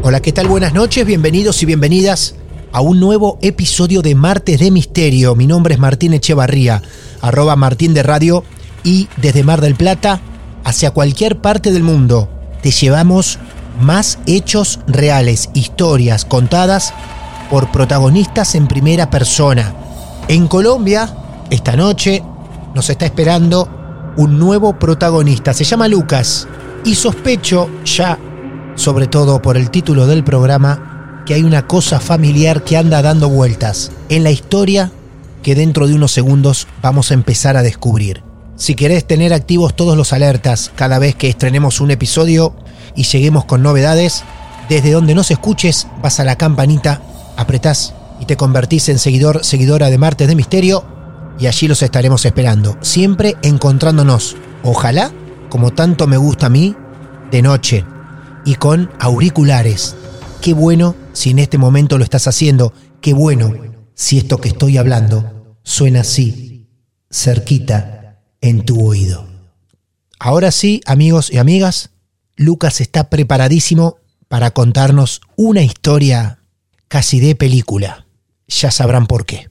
Hola, 0.00 0.20
¿qué 0.20 0.32
tal? 0.32 0.46
Buenas 0.46 0.74
noches, 0.74 1.04
bienvenidos 1.04 1.60
y 1.62 1.66
bienvenidas 1.66 2.36
a 2.72 2.80
un 2.80 3.00
nuevo 3.00 3.36
episodio 3.42 4.00
de 4.00 4.14
Martes 4.14 4.60
de 4.60 4.70
Misterio. 4.70 5.34
Mi 5.34 5.48
nombre 5.48 5.74
es 5.74 5.80
Martín 5.80 6.14
Echevarría, 6.14 6.82
arroba 7.20 7.56
Martín 7.56 7.94
de 7.94 8.04
Radio 8.04 8.44
y 8.84 9.08
desde 9.16 9.42
Mar 9.42 9.60
del 9.60 9.74
Plata 9.74 10.20
hacia 10.62 10.92
cualquier 10.92 11.40
parte 11.40 11.72
del 11.72 11.82
mundo 11.82 12.30
te 12.62 12.70
llevamos 12.70 13.40
más 13.80 14.20
hechos 14.26 14.78
reales, 14.86 15.50
historias 15.52 16.24
contadas 16.24 16.94
por 17.50 17.72
protagonistas 17.72 18.54
en 18.54 18.68
primera 18.68 19.10
persona. 19.10 19.74
En 20.28 20.46
Colombia, 20.46 21.12
esta 21.50 21.74
noche, 21.74 22.22
nos 22.72 22.88
está 22.88 23.04
esperando 23.04 24.14
un 24.16 24.38
nuevo 24.38 24.78
protagonista. 24.78 25.52
Se 25.52 25.64
llama 25.64 25.88
Lucas 25.88 26.46
y 26.84 26.94
sospecho 26.94 27.68
ya 27.84 28.16
sobre 28.78 29.08
todo 29.08 29.42
por 29.42 29.56
el 29.56 29.70
título 29.70 30.06
del 30.06 30.22
programa, 30.22 31.22
que 31.26 31.34
hay 31.34 31.42
una 31.42 31.66
cosa 31.66 31.98
familiar 31.98 32.62
que 32.62 32.76
anda 32.76 33.02
dando 33.02 33.28
vueltas 33.28 33.90
en 34.08 34.22
la 34.22 34.30
historia 34.30 34.92
que 35.42 35.56
dentro 35.56 35.88
de 35.88 35.94
unos 35.94 36.12
segundos 36.12 36.68
vamos 36.80 37.10
a 37.10 37.14
empezar 37.14 37.56
a 37.56 37.62
descubrir. 37.62 38.22
Si 38.56 38.76
querés 38.76 39.04
tener 39.04 39.34
activos 39.34 39.74
todos 39.74 39.96
los 39.96 40.12
alertas 40.12 40.70
cada 40.76 40.98
vez 41.00 41.16
que 41.16 41.28
estrenemos 41.28 41.80
un 41.80 41.90
episodio 41.90 42.54
y 42.94 43.02
lleguemos 43.02 43.44
con 43.44 43.62
novedades, 43.62 44.22
desde 44.68 44.92
donde 44.92 45.14
nos 45.14 45.32
escuches 45.32 45.88
vas 46.00 46.20
a 46.20 46.24
la 46.24 46.36
campanita, 46.36 47.02
apretás 47.36 47.94
y 48.20 48.26
te 48.26 48.36
convertís 48.36 48.88
en 48.88 48.98
seguidor, 48.98 49.44
seguidora 49.44 49.90
de 49.90 49.98
Martes 49.98 50.28
de 50.28 50.36
Misterio 50.36 50.84
y 51.38 51.46
allí 51.46 51.66
los 51.66 51.82
estaremos 51.82 52.24
esperando, 52.24 52.76
siempre 52.80 53.36
encontrándonos, 53.42 54.36
ojalá, 54.62 55.10
como 55.48 55.72
tanto 55.72 56.06
me 56.06 56.16
gusta 56.16 56.46
a 56.46 56.50
mí, 56.50 56.76
de 57.30 57.42
noche, 57.42 57.84
y 58.48 58.54
con 58.54 58.90
auriculares. 58.98 59.94
Qué 60.40 60.54
bueno 60.54 60.96
si 61.12 61.28
en 61.28 61.38
este 61.38 61.58
momento 61.58 61.98
lo 61.98 62.04
estás 62.04 62.26
haciendo. 62.26 62.72
Qué 63.02 63.12
bueno 63.12 63.52
si 63.94 64.16
esto 64.16 64.38
que 64.38 64.48
estoy 64.48 64.78
hablando 64.78 65.58
suena 65.64 66.00
así, 66.00 66.66
cerquita, 67.10 68.22
en 68.40 68.64
tu 68.64 68.86
oído. 68.86 69.28
Ahora 70.18 70.50
sí, 70.50 70.80
amigos 70.86 71.30
y 71.30 71.36
amigas, 71.36 71.90
Lucas 72.36 72.80
está 72.80 73.10
preparadísimo 73.10 73.98
para 74.28 74.52
contarnos 74.52 75.20
una 75.36 75.62
historia 75.62 76.38
casi 76.88 77.20
de 77.20 77.34
película. 77.34 78.06
Ya 78.46 78.70
sabrán 78.70 79.06
por 79.06 79.26
qué. 79.26 79.50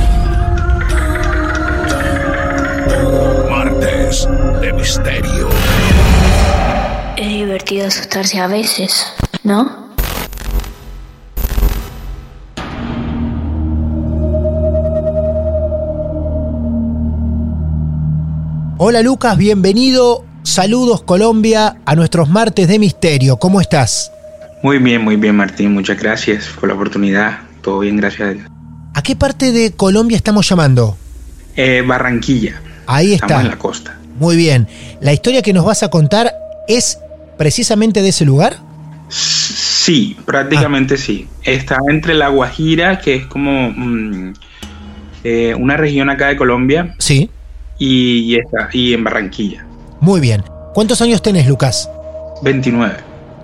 De 4.11 4.73
Misterio. 4.73 5.47
Es 7.15 7.27
divertido 7.29 7.87
asustarse 7.87 8.39
a 8.41 8.47
veces, 8.47 9.05
¿no? 9.45 9.93
Hola 18.77 19.01
Lucas, 19.01 19.37
bienvenido. 19.37 20.25
Saludos 20.43 21.03
Colombia 21.03 21.77
a 21.85 21.95
nuestros 21.95 22.27
martes 22.29 22.67
de 22.67 22.79
misterio. 22.79 23.37
¿Cómo 23.37 23.61
estás? 23.61 24.11
Muy 24.61 24.79
bien, 24.79 25.01
muy 25.03 25.15
bien 25.15 25.37
Martín, 25.37 25.73
muchas 25.73 25.97
gracias 25.97 26.47
por 26.59 26.67
la 26.67 26.75
oportunidad. 26.75 27.39
Todo 27.61 27.79
bien, 27.79 27.95
gracias 27.95 28.27
a 28.27 28.31
Dios. 28.33 28.47
¿A 28.93 29.01
qué 29.03 29.15
parte 29.15 29.53
de 29.53 29.71
Colombia 29.71 30.17
estamos 30.17 30.49
llamando? 30.49 30.97
Eh, 31.55 31.81
Barranquilla. 31.87 32.61
Ahí 32.87 33.13
Estamos 33.13 33.31
está. 33.31 33.41
en 33.41 33.47
la 33.47 33.57
costa. 33.57 33.97
Muy 34.21 34.35
bien. 34.35 34.67
¿La 35.01 35.13
historia 35.13 35.41
que 35.41 35.51
nos 35.51 35.65
vas 35.65 35.81
a 35.81 35.89
contar 35.89 36.31
es 36.67 36.99
precisamente 37.37 38.03
de 38.03 38.09
ese 38.09 38.23
lugar? 38.23 38.57
Sí, 39.09 40.15
prácticamente 40.25 40.95
sí. 40.95 41.27
Está 41.43 41.79
entre 41.89 42.13
La 42.13 42.27
Guajira, 42.27 42.99
que 42.99 43.15
es 43.15 43.25
como 43.25 43.71
mm, 43.71 44.33
eh, 45.23 45.55
una 45.57 45.75
región 45.75 46.11
acá 46.11 46.27
de 46.27 46.37
Colombia, 46.37 46.93
Sí. 46.99 47.31
y, 47.79 48.37
y 48.73 48.93
en 48.93 49.03
Barranquilla. 49.03 49.65
Muy 50.01 50.21
bien. 50.21 50.43
¿Cuántos 50.75 51.01
años 51.01 51.23
tenés, 51.23 51.47
Lucas? 51.47 51.89
29. 52.43 52.93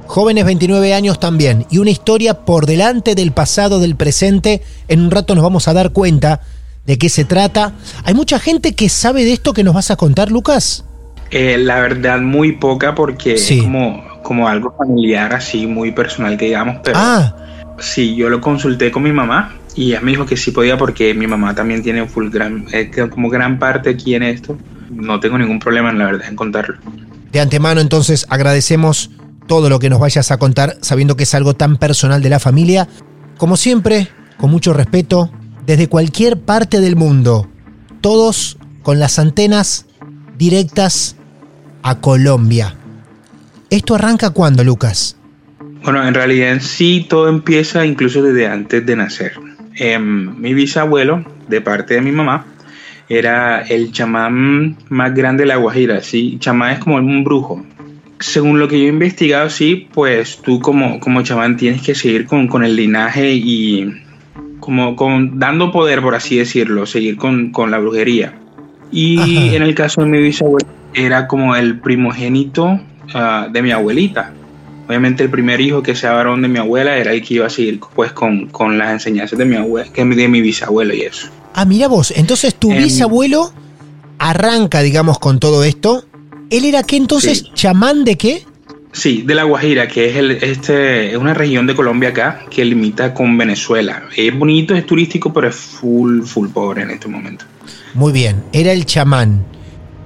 Jóvenes 0.06 0.46
29 0.46 0.94
años 0.94 1.20
también. 1.20 1.66
Y 1.72 1.80
una 1.80 1.90
historia 1.90 2.36
por 2.46 2.68
delante 2.68 3.16
del 3.16 3.32
pasado, 3.32 3.80
del 3.80 3.96
presente. 3.96 4.62
En 4.88 5.02
un 5.02 5.10
rato 5.10 5.34
nos 5.34 5.44
vamos 5.44 5.68
a 5.68 5.74
dar 5.74 5.92
cuenta 5.92 6.42
de 6.88 6.98
qué 6.98 7.10
se 7.10 7.26
trata. 7.26 7.74
¿Hay 8.06 8.14
mucha 8.16 8.40
gente 8.40 8.74
que 8.74 8.90
sabe 8.90 9.24
de 9.26 9.34
esto 9.34 9.54
que 9.54 9.64
nos 9.64 9.76
vas 9.76 9.92
a 9.92 9.96
contar, 9.98 10.32
Lucas? 10.32 10.86
Eh, 11.30 11.58
la 11.60 11.80
verdad, 11.82 12.20
muy 12.22 12.54
poca 12.54 12.96
porque 12.96 13.38
Sí. 13.38 13.58
es 13.60 13.64
como, 13.66 14.04
como 14.24 14.48
algo 14.48 14.74
familiar, 14.78 15.34
así, 15.34 15.68
muy 15.68 15.92
personal, 15.92 16.38
que 16.38 16.46
digamos, 16.46 16.78
pero 16.84 16.98
Ah, 17.00 17.36
sí, 17.80 18.16
yo 18.16 18.30
lo 18.30 18.40
consulté 18.42 18.90
con 18.92 19.04
mi 19.04 19.12
mamá 19.12 19.54
y 19.76 19.90
ella 19.90 20.00
me 20.02 20.12
dijo 20.12 20.26
que 20.26 20.38
sí 20.38 20.52
podía 20.52 20.78
porque 20.78 21.14
mi 21.14 21.28
mamá 21.28 21.54
también 21.54 21.84
tiene 21.84 22.08
full 22.08 22.30
gran, 22.30 22.66
eh, 22.72 22.90
como 23.12 23.30
gran 23.30 23.60
parte 23.60 23.90
aquí 23.90 24.16
en 24.16 24.24
esto. 24.24 24.58
No 24.90 25.20
tengo 25.20 25.38
ningún 25.38 25.60
problema, 25.60 25.90
en 25.92 26.00
la 26.00 26.06
verdad, 26.06 26.28
en 26.30 26.36
contarlo. 26.36 26.78
de 27.34 27.42
antemano 27.42 27.82
entonces 27.82 28.26
agradecemos 28.30 29.12
todo 29.48 29.70
lo 29.70 29.80
que 29.80 29.90
nos 29.90 30.00
vayas 30.00 30.32
a 30.32 30.38
contar, 30.38 30.78
sabiendo 30.82 31.18
que 31.18 31.24
es 31.24 31.36
algo 31.36 31.54
tan 31.56 31.76
personal 31.78 32.22
de 32.24 32.30
la 32.30 32.40
familia. 32.40 32.88
Como 33.38 33.58
siempre, 33.58 34.08
con 34.38 34.50
mucho 34.50 34.74
respeto, 34.74 35.30
desde 35.68 35.90
cualquier 35.90 36.40
parte 36.40 36.80
del 36.80 36.96
mundo, 36.96 37.46
todos 38.00 38.58
con 38.84 39.00
las 39.00 39.20
antenas 39.20 39.86
directas 40.38 41.18
a 41.84 42.00
Colombia. 42.00 42.76
¿Esto 43.70 43.96
arranca 43.96 44.30
cuándo, 44.30 44.64
Lucas? 44.64 45.18
Bueno, 45.84 46.08
en 46.08 46.14
realidad 46.14 46.60
sí 46.62 47.06
todo 47.10 47.28
empieza 47.28 47.86
incluso 47.86 48.24
desde 48.24 48.48
antes 48.48 48.86
de 48.86 48.96
nacer. 48.96 49.34
Em, 49.76 50.40
mi 50.40 50.54
bisabuelo, 50.54 51.26
de 51.50 51.60
parte 51.60 51.96
de 51.96 52.02
mi 52.02 52.14
mamá, 52.14 52.46
era 53.10 53.60
el 53.62 53.92
chamán 53.92 54.78
más 54.88 55.14
grande 55.14 55.44
de 55.44 55.48
la 55.48 55.58
Guajira. 55.58 56.02
¿sí? 56.02 56.38
Chamán 56.40 56.72
es 56.72 56.80
como 56.80 56.96
un 56.96 57.26
brujo. 57.26 57.66
Según 58.20 58.58
lo 58.58 58.70
que 58.70 58.80
yo 58.80 58.86
he 58.86 58.90
investigado, 58.90 59.50
sí, 59.50 59.90
pues 59.94 60.42
tú 60.42 60.62
como, 60.62 61.02
como 61.02 61.24
chamán 61.24 61.58
tienes 61.58 61.82
que 61.82 61.94
seguir 61.94 62.26
con, 62.26 62.48
con 62.48 62.64
el 62.64 62.78
linaje 62.78 63.34
y 63.34 64.07
como 64.68 64.98
con, 64.98 65.40
dando 65.40 65.72
poder, 65.72 66.02
por 66.02 66.14
así 66.14 66.36
decirlo, 66.36 66.86
seguir 66.86 67.16
con, 67.16 67.54
con 67.54 67.72
la 67.72 67.78
brujería. 67.80 68.38
Y 68.92 69.18
Ajá. 69.18 69.56
en 69.56 69.64
el 69.64 69.74
caso 69.74 70.02
de 70.02 70.08
mi 70.08 70.18
bisabuelo, 70.20 70.68
era 70.94 71.26
como 71.26 71.56
el 71.56 71.80
primogénito 71.80 72.78
ah, 73.14 73.48
de 73.50 73.62
mi 73.62 73.72
abuelita. 73.72 74.34
Obviamente 74.86 75.24
el 75.24 75.30
primer 75.30 75.62
hijo 75.62 75.82
que 75.82 75.96
sea 75.96 76.12
varón 76.12 76.42
de 76.42 76.50
mi 76.50 76.60
abuela 76.60 76.98
era 76.98 77.14
el 77.14 77.24
que 77.24 77.36
iba 77.36 77.46
a 77.46 77.50
seguir 77.50 77.80
pues 77.96 78.12
con, 78.12 78.48
con 78.48 78.78
las 78.78 78.92
enseñanzas 78.92 79.40
de 79.40 79.46
mi 79.46 79.56
abuela, 79.56 79.90
que 79.94 80.04
de 80.04 80.28
mi 80.28 80.42
bisabuelo 80.42 80.94
y 80.94 81.04
eso. 81.04 81.30
Ah, 81.54 81.64
mira 81.64 81.88
vos, 81.88 82.12
entonces 82.14 82.54
tu 82.56 82.70
Em. 82.70 82.84
bisabuelo 82.84 83.54
arranca, 84.20 84.82
digamos, 84.82 85.18
con 85.18 85.40
todo 85.40 85.64
esto. 85.64 86.04
¿Él 86.50 86.66
era 86.66 86.84
qué 86.84 86.98
entonces? 86.98 87.38
Sí. 87.38 87.52
¿Chamán 87.54 88.04
de 88.04 88.18
qué? 88.18 88.44
Sí, 88.98 89.22
de 89.22 89.36
La 89.36 89.44
Guajira, 89.44 89.88
que 89.88 90.10
es, 90.10 90.16
el, 90.16 90.32
este, 90.32 91.12
es 91.12 91.18
una 91.18 91.36
región 91.36 91.68
de 91.68 91.76
Colombia 91.76 92.10
acá 92.10 92.40
que 92.50 92.66
limita 92.66 93.14
con 93.14 93.38
Venezuela. 93.38 94.02
Es 94.16 94.36
bonito, 94.36 94.74
es 94.74 94.88
turístico, 94.88 95.32
pero 95.32 95.50
es 95.50 95.56
full, 95.56 96.24
full 96.24 96.50
pobre 96.50 96.82
en 96.82 96.90
este 96.90 97.08
momento. 97.08 97.46
Muy 97.94 98.12
bien, 98.12 98.44
era 98.54 98.72
el 98.72 98.88
chamán 98.88 99.46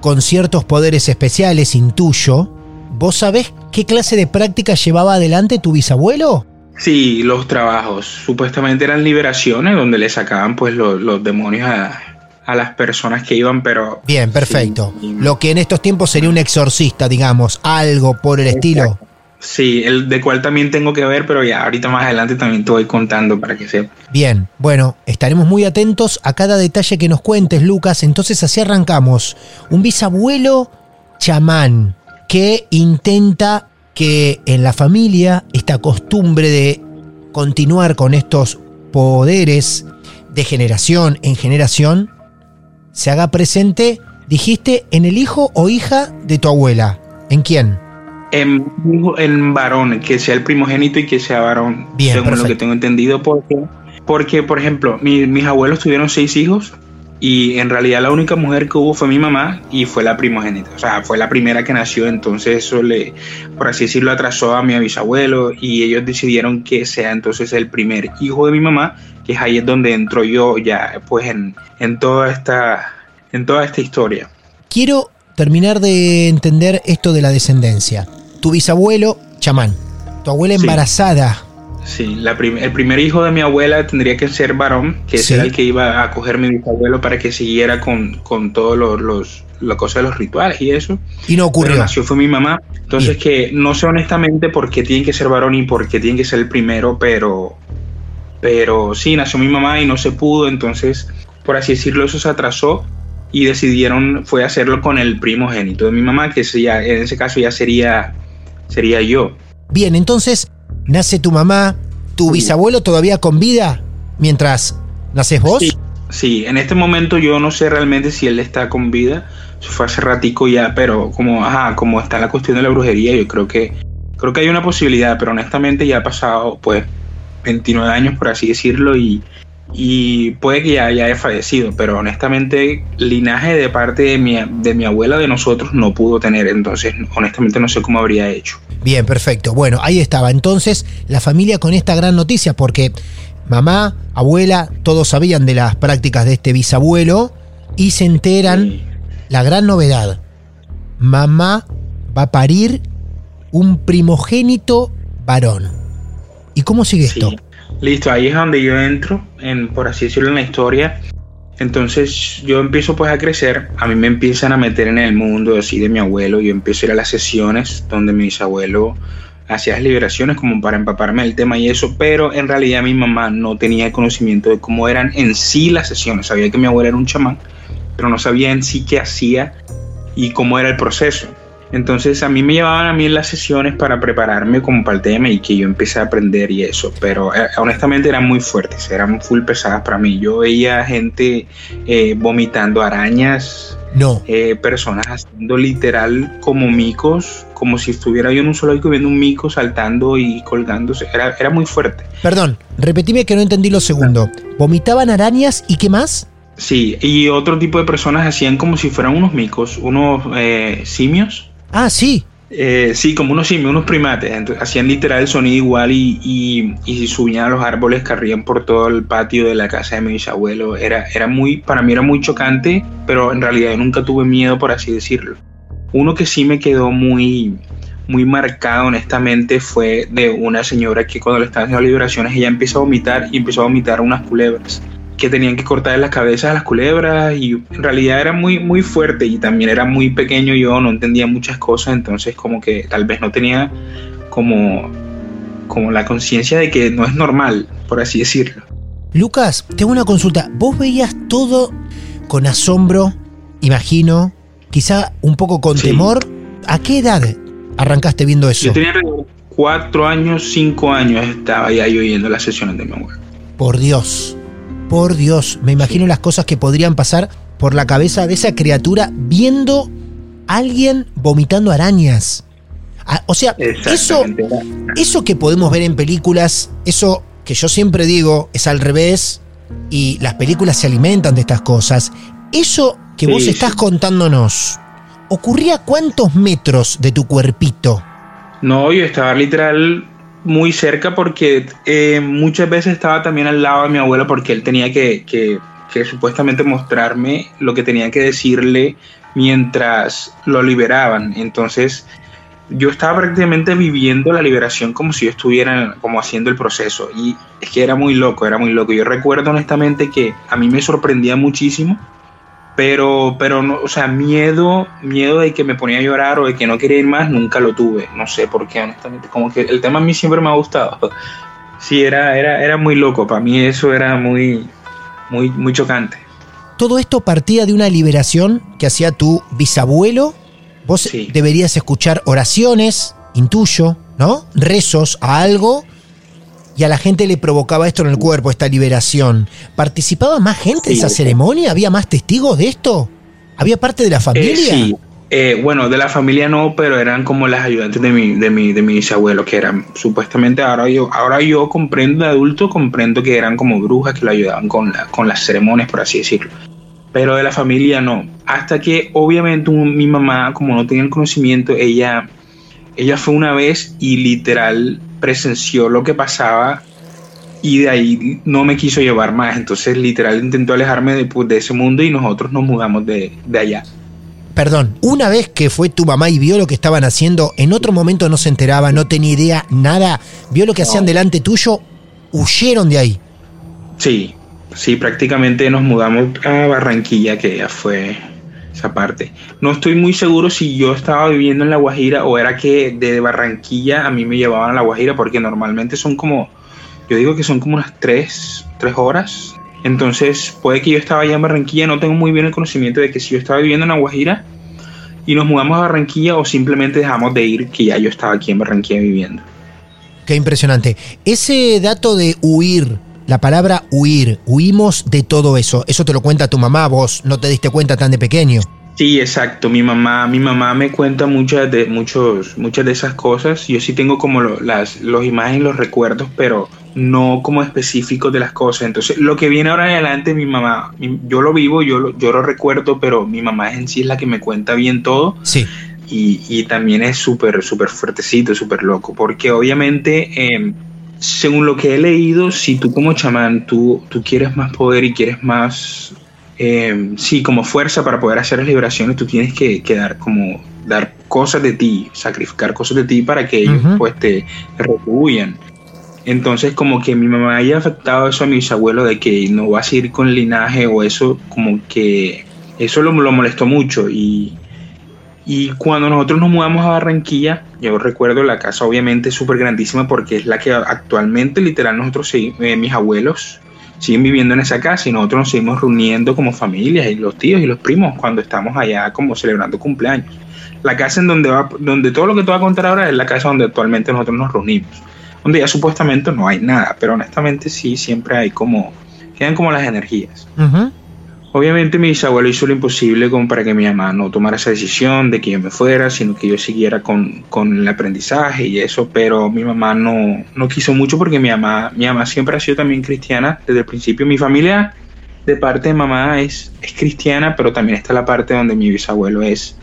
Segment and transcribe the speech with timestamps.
[0.01, 2.49] con ciertos poderes especiales, intuyo.
[2.91, 6.45] ¿Vos sabés qué clase de práctica llevaba adelante tu bisabuelo?
[6.77, 12.10] Sí, los trabajos supuestamente eran liberaciones donde le sacaban pues los, los demonios a,
[12.45, 14.01] a las personas que iban, pero...
[14.05, 14.93] Bien, perfecto.
[14.99, 18.97] Sí, Lo que en estos tiempos sería un exorcista, digamos, algo por el estilo.
[19.39, 22.71] Sí, el de cual también tengo que ver, pero ya ahorita más adelante también te
[22.71, 23.91] voy contando para que sepas.
[24.11, 28.03] Bien, bueno, estaremos muy atentos a cada detalle que nos cuentes, Lucas.
[28.03, 29.35] Entonces así arrancamos.
[29.71, 30.69] Un bisabuelo
[31.17, 31.95] chamán
[32.29, 36.81] que intenta que en la familia esta costumbre de
[37.31, 38.59] continuar con estos
[38.91, 39.85] poderes
[40.33, 42.11] de generación en generación
[42.91, 46.99] se haga presente, dijiste, en el hijo o hija de tu abuela.
[47.29, 47.79] ¿En quién?
[48.31, 48.65] En,
[49.17, 52.73] en varón, que sea el primogénito y que sea varón, Bien, según lo que tengo
[52.73, 53.57] entendido, porque,
[54.05, 56.73] porque por ejemplo, mi- mis abuelos tuvieron seis hijos
[57.21, 60.71] y en realidad la única mujer que hubo fue mi mamá y fue la primogénita,
[60.75, 63.13] o sea, fue la primera que nació, entonces eso le,
[63.57, 68.09] por así decirlo, atrasó a mi bisabuelo y ellos decidieron que sea entonces el primer
[68.19, 71.99] hijo de mi mamá, que es ahí es donde entro yo ya, pues en, en
[71.99, 72.91] toda esta,
[73.31, 74.27] en toda esta historia.
[74.67, 78.07] Quiero terminar de entender esto de la descendencia.
[78.41, 79.75] Tu bisabuelo, chamán.
[80.23, 81.33] Tu abuela embarazada.
[81.33, 81.50] Sí,
[82.17, 85.33] la prim- el primer hijo de mi abuela tendría que ser varón, que Sí.
[85.33, 89.01] era el que iba a coger mi bisabuelo para que siguiera con, con todos los,
[89.01, 90.97] los la cosa de los rituales y eso.
[91.27, 91.75] Y no Pero ocurrió.
[91.77, 92.59] nació fue mi mamá.
[92.75, 96.17] Entonces que no sé honestamente por qué tiene que ser varón y por qué tiene
[96.17, 97.55] que ser el primero, pero
[98.41, 101.07] pero sí, nació mi mamá y no se pudo, entonces
[101.45, 102.83] por así decirlo eso se atrasó
[103.31, 107.39] y decidieron fue hacerlo con el primogénito de mi mamá, que ya, en ese caso
[107.39, 108.13] ya sería
[108.67, 109.31] sería yo.
[109.69, 110.47] Bien, entonces
[110.85, 111.75] nace tu mamá,
[112.15, 113.81] tu bisabuelo todavía con vida
[114.19, 114.77] mientras
[115.13, 115.59] naces vos.
[115.59, 115.71] Sí,
[116.09, 119.29] sí, en este momento yo no sé realmente si él está con vida.
[119.59, 123.15] Eso fue hace ratico ya, pero como, ajá, como está la cuestión de la brujería,
[123.15, 123.73] yo creo que
[124.17, 126.85] creo que hay una posibilidad, pero honestamente ya ha pasado pues
[127.43, 129.21] 29 años por así decirlo y,
[129.73, 134.75] y puede que ya, ya haya fallecido, pero honestamente linaje de parte de mi, de
[134.75, 138.59] mi abuela de nosotros no pudo tener, entonces honestamente no sé cómo habría hecho.
[138.83, 139.53] Bien, perfecto.
[139.53, 140.31] Bueno, ahí estaba.
[140.31, 142.91] Entonces, la familia con esta gran noticia, porque
[143.47, 147.33] mamá, abuela, todos sabían de las prácticas de este bisabuelo
[147.75, 148.81] y se enteran
[149.29, 150.19] la gran novedad.
[150.99, 151.65] Mamá
[152.17, 152.81] va a parir
[153.51, 154.91] un primogénito
[155.25, 155.69] varón.
[156.53, 157.19] ¿Y cómo sigue Sí.
[157.19, 157.31] esto?
[157.79, 161.01] Listo, ahí es donde yo entro, en, por así decirlo, en la historia.
[161.61, 165.59] Entonces yo empiezo pues a crecer, a mí me empiezan a meter en el mundo
[165.59, 168.97] así de mi abuelo, yo empiezo a ir a las sesiones donde mi bisabuelo
[169.47, 173.29] hacía las liberaciones como para empaparme del tema y eso, pero en realidad mi mamá
[173.29, 176.97] no tenía conocimiento de cómo eran en sí las sesiones, sabía que mi abuelo era
[176.97, 177.37] un chamán,
[177.95, 179.53] pero no sabía en sí qué hacía
[180.15, 181.27] y cómo era el proceso.
[181.71, 185.01] Entonces a mí me llevaban a mí en las sesiones para prepararme como para el
[185.01, 188.89] tema y que yo empecé a aprender y eso, pero eh, honestamente eran muy fuertes,
[188.91, 190.19] eran full pesadas para mí.
[190.19, 191.47] Yo veía gente
[191.85, 194.21] eh, vomitando arañas, No.
[194.27, 199.19] eh, personas haciendo literal como micos, como si estuviera yo en un zoológico viendo un
[199.19, 201.07] mico saltando y colgándose.
[201.13, 202.03] Era, era muy fuerte.
[202.23, 204.29] Perdón, repetime que no entendí lo segundo.
[204.57, 206.27] ¿Vomitaban arañas y qué más?
[206.57, 211.50] Sí, y otro tipo de personas hacían como si fueran unos micos, unos eh, simios.
[211.71, 212.25] Ah, sí.
[212.53, 214.31] Eh, sí, como unos simios, unos primates.
[214.31, 218.65] Entonces, hacían literal el sonido igual y, y, y subían a los árboles, corrían por
[218.65, 220.75] todo el patio de la casa de mi bisabuelo.
[220.75, 224.71] Era, era muy, para mí era muy chocante, pero en realidad nunca tuve miedo, por
[224.71, 225.37] así decirlo.
[225.93, 227.57] Uno que sí me quedó muy,
[228.07, 232.79] muy marcado, honestamente, fue de una señora que cuando le estaban haciendo liberaciones, ella empezó
[232.79, 234.81] a vomitar y empezó a vomitar unas culebras
[235.21, 238.81] que tenían que cortar las cabezas a las culebras y en realidad era muy muy
[238.81, 243.05] fuerte y también era muy pequeño yo no entendía muchas cosas entonces como que tal
[243.05, 243.71] vez no tenía
[244.29, 244.89] como
[245.67, 248.63] como la conciencia de que no es normal por así decirlo
[249.13, 250.49] Lucas, tengo una consulta.
[250.53, 251.69] ¿Vos veías todo
[252.29, 253.13] con asombro,
[253.59, 254.31] imagino,
[254.69, 255.87] quizá un poco con Sí.
[255.89, 256.25] temor?
[256.65, 257.21] ¿A qué edad
[257.77, 258.67] arrancaste viendo eso?
[258.67, 258.93] yo tenía
[259.49, 263.19] cuatro años cinco años estaba ya yo yendo a las sesiones de mi abuelo
[263.57, 264.37] Por Dios,
[264.91, 269.09] por Dios, me imagino las cosas que podrían pasar por la cabeza de esa criatura
[269.13, 269.89] viendo
[270.47, 272.43] a alguien vomitando arañas.
[273.05, 274.25] Ah, o sea, eso,
[274.97, 279.39] eso que podemos ver en películas, eso que yo siempre digo es al revés
[279.89, 282.11] y las películas se alimentan de estas cosas.
[282.51, 284.77] Eso que vos estás contándonos,
[285.29, 288.03] ¿ocurría cuántos metros de tu cuerpito?
[288.61, 290.05] No, yo estaba literal
[290.43, 294.63] muy cerca porque eh, muchas veces estaba también al lado de mi abuelo porque él
[294.63, 295.59] tenía que, que,
[296.05, 298.95] supuestamente mostrarme lo que tenía que decirle
[299.35, 301.33] mientras lo liberaban.
[301.35, 302.07] Entonces
[302.69, 307.35] yo estaba prácticamente viviendo la liberación como si yo estuviera como haciendo el proceso y
[307.59, 308.93] es que era muy loco, era muy loco.
[308.93, 311.99] Yo recuerdo honestamente que a mí me sorprendía muchísimo
[312.81, 316.55] pero, pero no, o sea, miedo, miedo de que me ponía a llorar o de
[316.55, 318.09] que no quería ir más, nunca lo tuve.
[318.15, 319.27] No sé por qué, honestamente.
[319.27, 320.97] Como que el tema a mí siempre me ha gustado.
[321.79, 323.25] Sí, era, era, era muy loco.
[323.25, 324.67] Para mí eso era muy,
[325.31, 326.15] muy, muy chocante.
[326.77, 330.35] Todo esto partía de una liberación que hacía tu bisabuelo.
[330.85, 334.45] Vos deberías escuchar oraciones, intuyo, ¿no?
[334.53, 335.83] Rezos a algo
[336.81, 339.47] y a la gente le provocaba esto en el cuerpo, esta liberación.
[339.75, 341.69] ¿Participaba más gente de esa ceremonia?
[341.69, 343.07] ¿Había más testigos de esto?
[343.55, 344.55] ¿Había parte de la familia?
[344.55, 344.95] sí.
[345.29, 348.73] Eh, bueno, de la familia no, pero eran como las ayudantes de mi, de mi,
[348.73, 353.37] de mi bisabuelo, que eran supuestamente, ahora yo, ahora yo comprendo de adulto, comprendo que
[353.37, 356.49] eran como brujas que lo ayudaban con, la, con las ceremonias, por así decirlo.
[357.13, 358.25] Pero de la familia no.
[358.47, 362.27] Hasta que obviamente mi mamá, como no tenía el conocimiento, ella,
[362.97, 366.83] ella fue una vez y literal presenció lo que pasaba
[367.61, 369.55] y de ahí no me quiso llevar más.
[369.55, 373.59] Entonces, literal, intentó alejarme de, pues, de ese mundo y nosotros nos mudamos de, de,
[373.59, 373.83] allá.
[374.53, 377.93] Perdón, una vez que fue tu mamá y vio lo que estaban haciendo, en otro
[377.93, 381.79] momento no se enteraba, no tenía idea, nada, vio lo que hacían delante tuyo,
[382.31, 383.19] huyeron de ahí.
[383.97, 384.33] Sí,
[384.75, 388.17] sí, prácticamente nos mudamos a Barranquilla, que ya fue
[388.89, 389.31] parte.
[389.61, 393.19] No estoy muy seguro si yo estaba viviendo en La Guajira o era que de
[393.19, 396.49] Barranquilla a mí me llevaban a La Guajira porque normalmente son como,
[397.09, 399.55] yo digo que son como unas tres, tres horas.
[399.83, 403.11] Entonces puede que yo estaba allá en Barranquilla, no tengo muy bien el conocimiento de
[403.11, 404.43] que si yo estaba viviendo en La Guajira
[405.25, 408.51] y nos mudamos a Barranquilla o simplemente dejamos de ir que ya yo estaba aquí
[408.51, 409.41] en Barranquilla viviendo.
[410.25, 410.97] Qué impresionante.
[411.25, 412.97] Ese dato de huir,
[413.31, 415.85] la palabra huir, huimos de todo eso.
[415.87, 418.59] Eso te lo cuenta tu mamá, vos no te diste cuenta tan de pequeño.
[418.95, 419.69] Sí, exacto.
[419.69, 423.69] Mi mamá, mi mamá me cuenta muchas de muchos, muchas de esas cosas.
[423.69, 428.51] Yo sí tengo como las los imágenes, los recuerdos, pero no como específicos de las
[428.51, 428.81] cosas.
[428.87, 432.33] Entonces, lo que viene ahora en adelante, mi mamá, yo lo vivo, yo lo, yo
[432.33, 435.37] lo recuerdo, pero mi mamá en sí es la que me cuenta bien todo.
[435.43, 435.65] Sí.
[436.09, 440.73] Y, y también es súper, súper fuertecito, súper loco, porque obviamente eh,
[441.21, 445.13] según lo que he leído, si tú como chamán, tú, tú quieres más poder y
[445.13, 446.15] quieres más,
[446.57, 451.13] eh, sí, como fuerza para poder hacer las liberaciones, tú tienes que, dar como, dar
[451.27, 454.47] cosas de ti, sacrificar cosas de ti para que ellos pues te
[454.79, 455.59] retribuyan.
[456.25, 459.81] Entonces como que mi mamá haya afectado eso a mi bisabuelo de que no va
[459.81, 462.45] a seguir con el linaje o eso, como que
[462.79, 464.53] eso lo, lo molestó mucho y
[465.45, 470.37] y cuando nosotros nos mudamos a Barranquilla, yo recuerdo la casa obviamente súper grandísima porque
[470.37, 473.59] es la que actualmente literal nosotros, eh, mis abuelos
[473.97, 477.61] siguen viviendo en esa casa y nosotros nos seguimos reuniendo como familia y los tíos
[477.61, 480.35] y los primos cuando estamos allá como celebrando cumpleaños.
[480.83, 483.47] La casa en donde todo lo que te voy a contar ahora es la casa
[483.47, 484.89] donde actualmente nosotros nos reunimos,
[485.43, 488.91] donde ya supuestamente no hay nada, pero honestamente sí siempre hay como,
[489.37, 490.47] quedan como las energías.
[491.53, 495.31] Obviamente mi bisabuelo hizo lo imposible como para que mi mamá no tomara esa decisión
[495.31, 499.09] de que yo me fuera, sino que yo siguiera con, con el aprendizaje y eso,
[499.11, 502.77] pero mi mamá no, no, quiso mucho porque mi mamá, mi mamá siempre ha sido
[502.77, 504.25] también cristiana desde el principio.
[504.25, 504.93] Mi familia
[505.45, 509.41] de parte de mamá es, es cristiana, pero también está la parte donde mi bisabuelo
[509.41, 509.75] es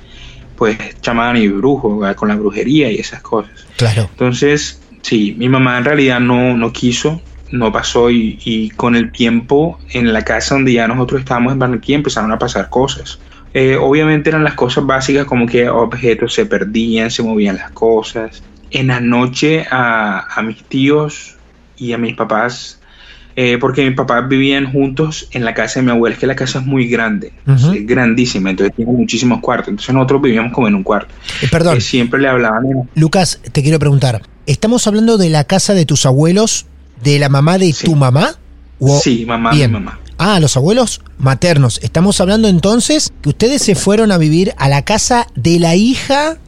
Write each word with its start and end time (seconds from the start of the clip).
pues 0.57 0.77
chamán 1.01 1.37
y 1.37 1.47
brujo, 1.49 2.01
con 2.17 2.29
la 2.29 2.35
brujería 2.35 2.91
y 2.91 2.97
esas 2.97 3.23
cosas. 3.23 3.67
Claro. 3.77 4.09
Entonces, 4.11 4.83
sí, 5.03 5.35
mi 5.39 5.49
mamá 5.49 5.79
en 5.79 5.85
realidad 5.85 6.19
no, 6.19 6.57
no 6.57 6.73
quiso, 6.73 7.23
no 7.51 7.73
pasó 7.73 8.11
y, 8.11 8.71
con 8.77 8.97
el 8.97 9.13
tiempo 9.13 9.79
en 9.91 10.13
la 10.13 10.23
casa 10.23 10.55
donde 10.55 10.73
ya 10.73 10.89
nosotros 10.89 11.21
estábamos 11.21 11.53
en 11.53 11.59
Barranquilla 11.59 11.97
empezaron 11.97 12.33
a 12.33 12.39
pasar 12.39 12.69
cosas. 12.69 13.19
Eh, 13.55 13.77
obviamente 13.77 14.29
eran 14.29 14.45
las 14.45 14.55
cosas 14.55 14.85
básicas 14.85 15.25
como 15.25 15.47
que 15.47 15.69
objetos 15.69 16.35
se 16.35 16.47
perdían, 16.47 17.11
se 17.11 17.23
movían 17.23 17.57
las 17.57 17.71
cosas. 17.71 18.43
En 18.71 18.89
la 18.89 19.01
noche 19.01 19.67
a, 19.71 20.43
mis 20.45 20.63
tíos 20.65 21.37
y 21.79 21.93
a 21.93 21.99
mis 21.99 22.15
papás, 22.15 22.81
eh, 23.35 23.57
porque 23.59 23.87
mis 23.87 23.97
papás 23.97 24.29
vivían 24.29 24.71
juntos 24.71 25.29
en 25.33 25.45
la 25.45 25.55
casa 25.55 25.81
de 25.81 25.87
mi 25.87 25.93
abuela, 25.93 26.15
es 26.15 26.21
que 26.21 26.27
la 26.27 26.37
casa 26.37 26.59
es 26.59 26.67
muy 26.67 26.89
grande, 26.89 27.33
es 27.47 27.87
grandísima, 27.87 28.51
entonces 28.51 28.77
tiene 28.77 28.93
muchísimos 28.93 29.41
cuartos, 29.41 29.69
entonces 29.69 29.95
nosotros 29.95 30.21
vivíamos 30.21 30.53
como 30.53 30.69
en 30.69 30.75
un 30.75 30.83
cuarto. 30.83 31.15
Eh, 31.41 31.49
perdón. 31.51 31.81
siempre 31.81 32.21
le 32.21 32.29
hablaban. 32.29 32.91
Lucas, 32.95 33.41
te 33.53 33.63
quiero 33.63 33.79
preguntar, 33.79 34.21
¿estamos 34.45 34.87
hablando 34.87 35.17
de 35.17 35.31
la 35.31 35.45
casa 35.45 35.73
de 35.73 35.87
tus 35.87 36.05
abuelos 36.05 36.67
de 37.03 37.19
la 37.19 37.29
mamá 37.29 37.59
de 37.59 37.73
tu 37.73 37.95
mamá? 37.95 38.35
Sí, 39.03 39.25
mamá 39.27 39.53
Bien. 39.53 39.73
mamá. 39.73 39.99
Ah, 40.19 40.41
los 40.41 40.57
abuelos 40.57 41.01
maternos. 41.19 41.79
Estamos 41.83 42.21
hablando 42.21 42.49
entonces 42.49 43.13
que 43.23 43.29
ustedes 43.29 43.63
se 43.63 43.75
fueron 43.75 44.11
a 44.11 44.19
vivir 44.19 44.53
a 44.59 44.69
la 44.69 44.85
casa 44.85 45.29
de 45.37 45.61
la 45.61 45.77
hija 45.77 46.39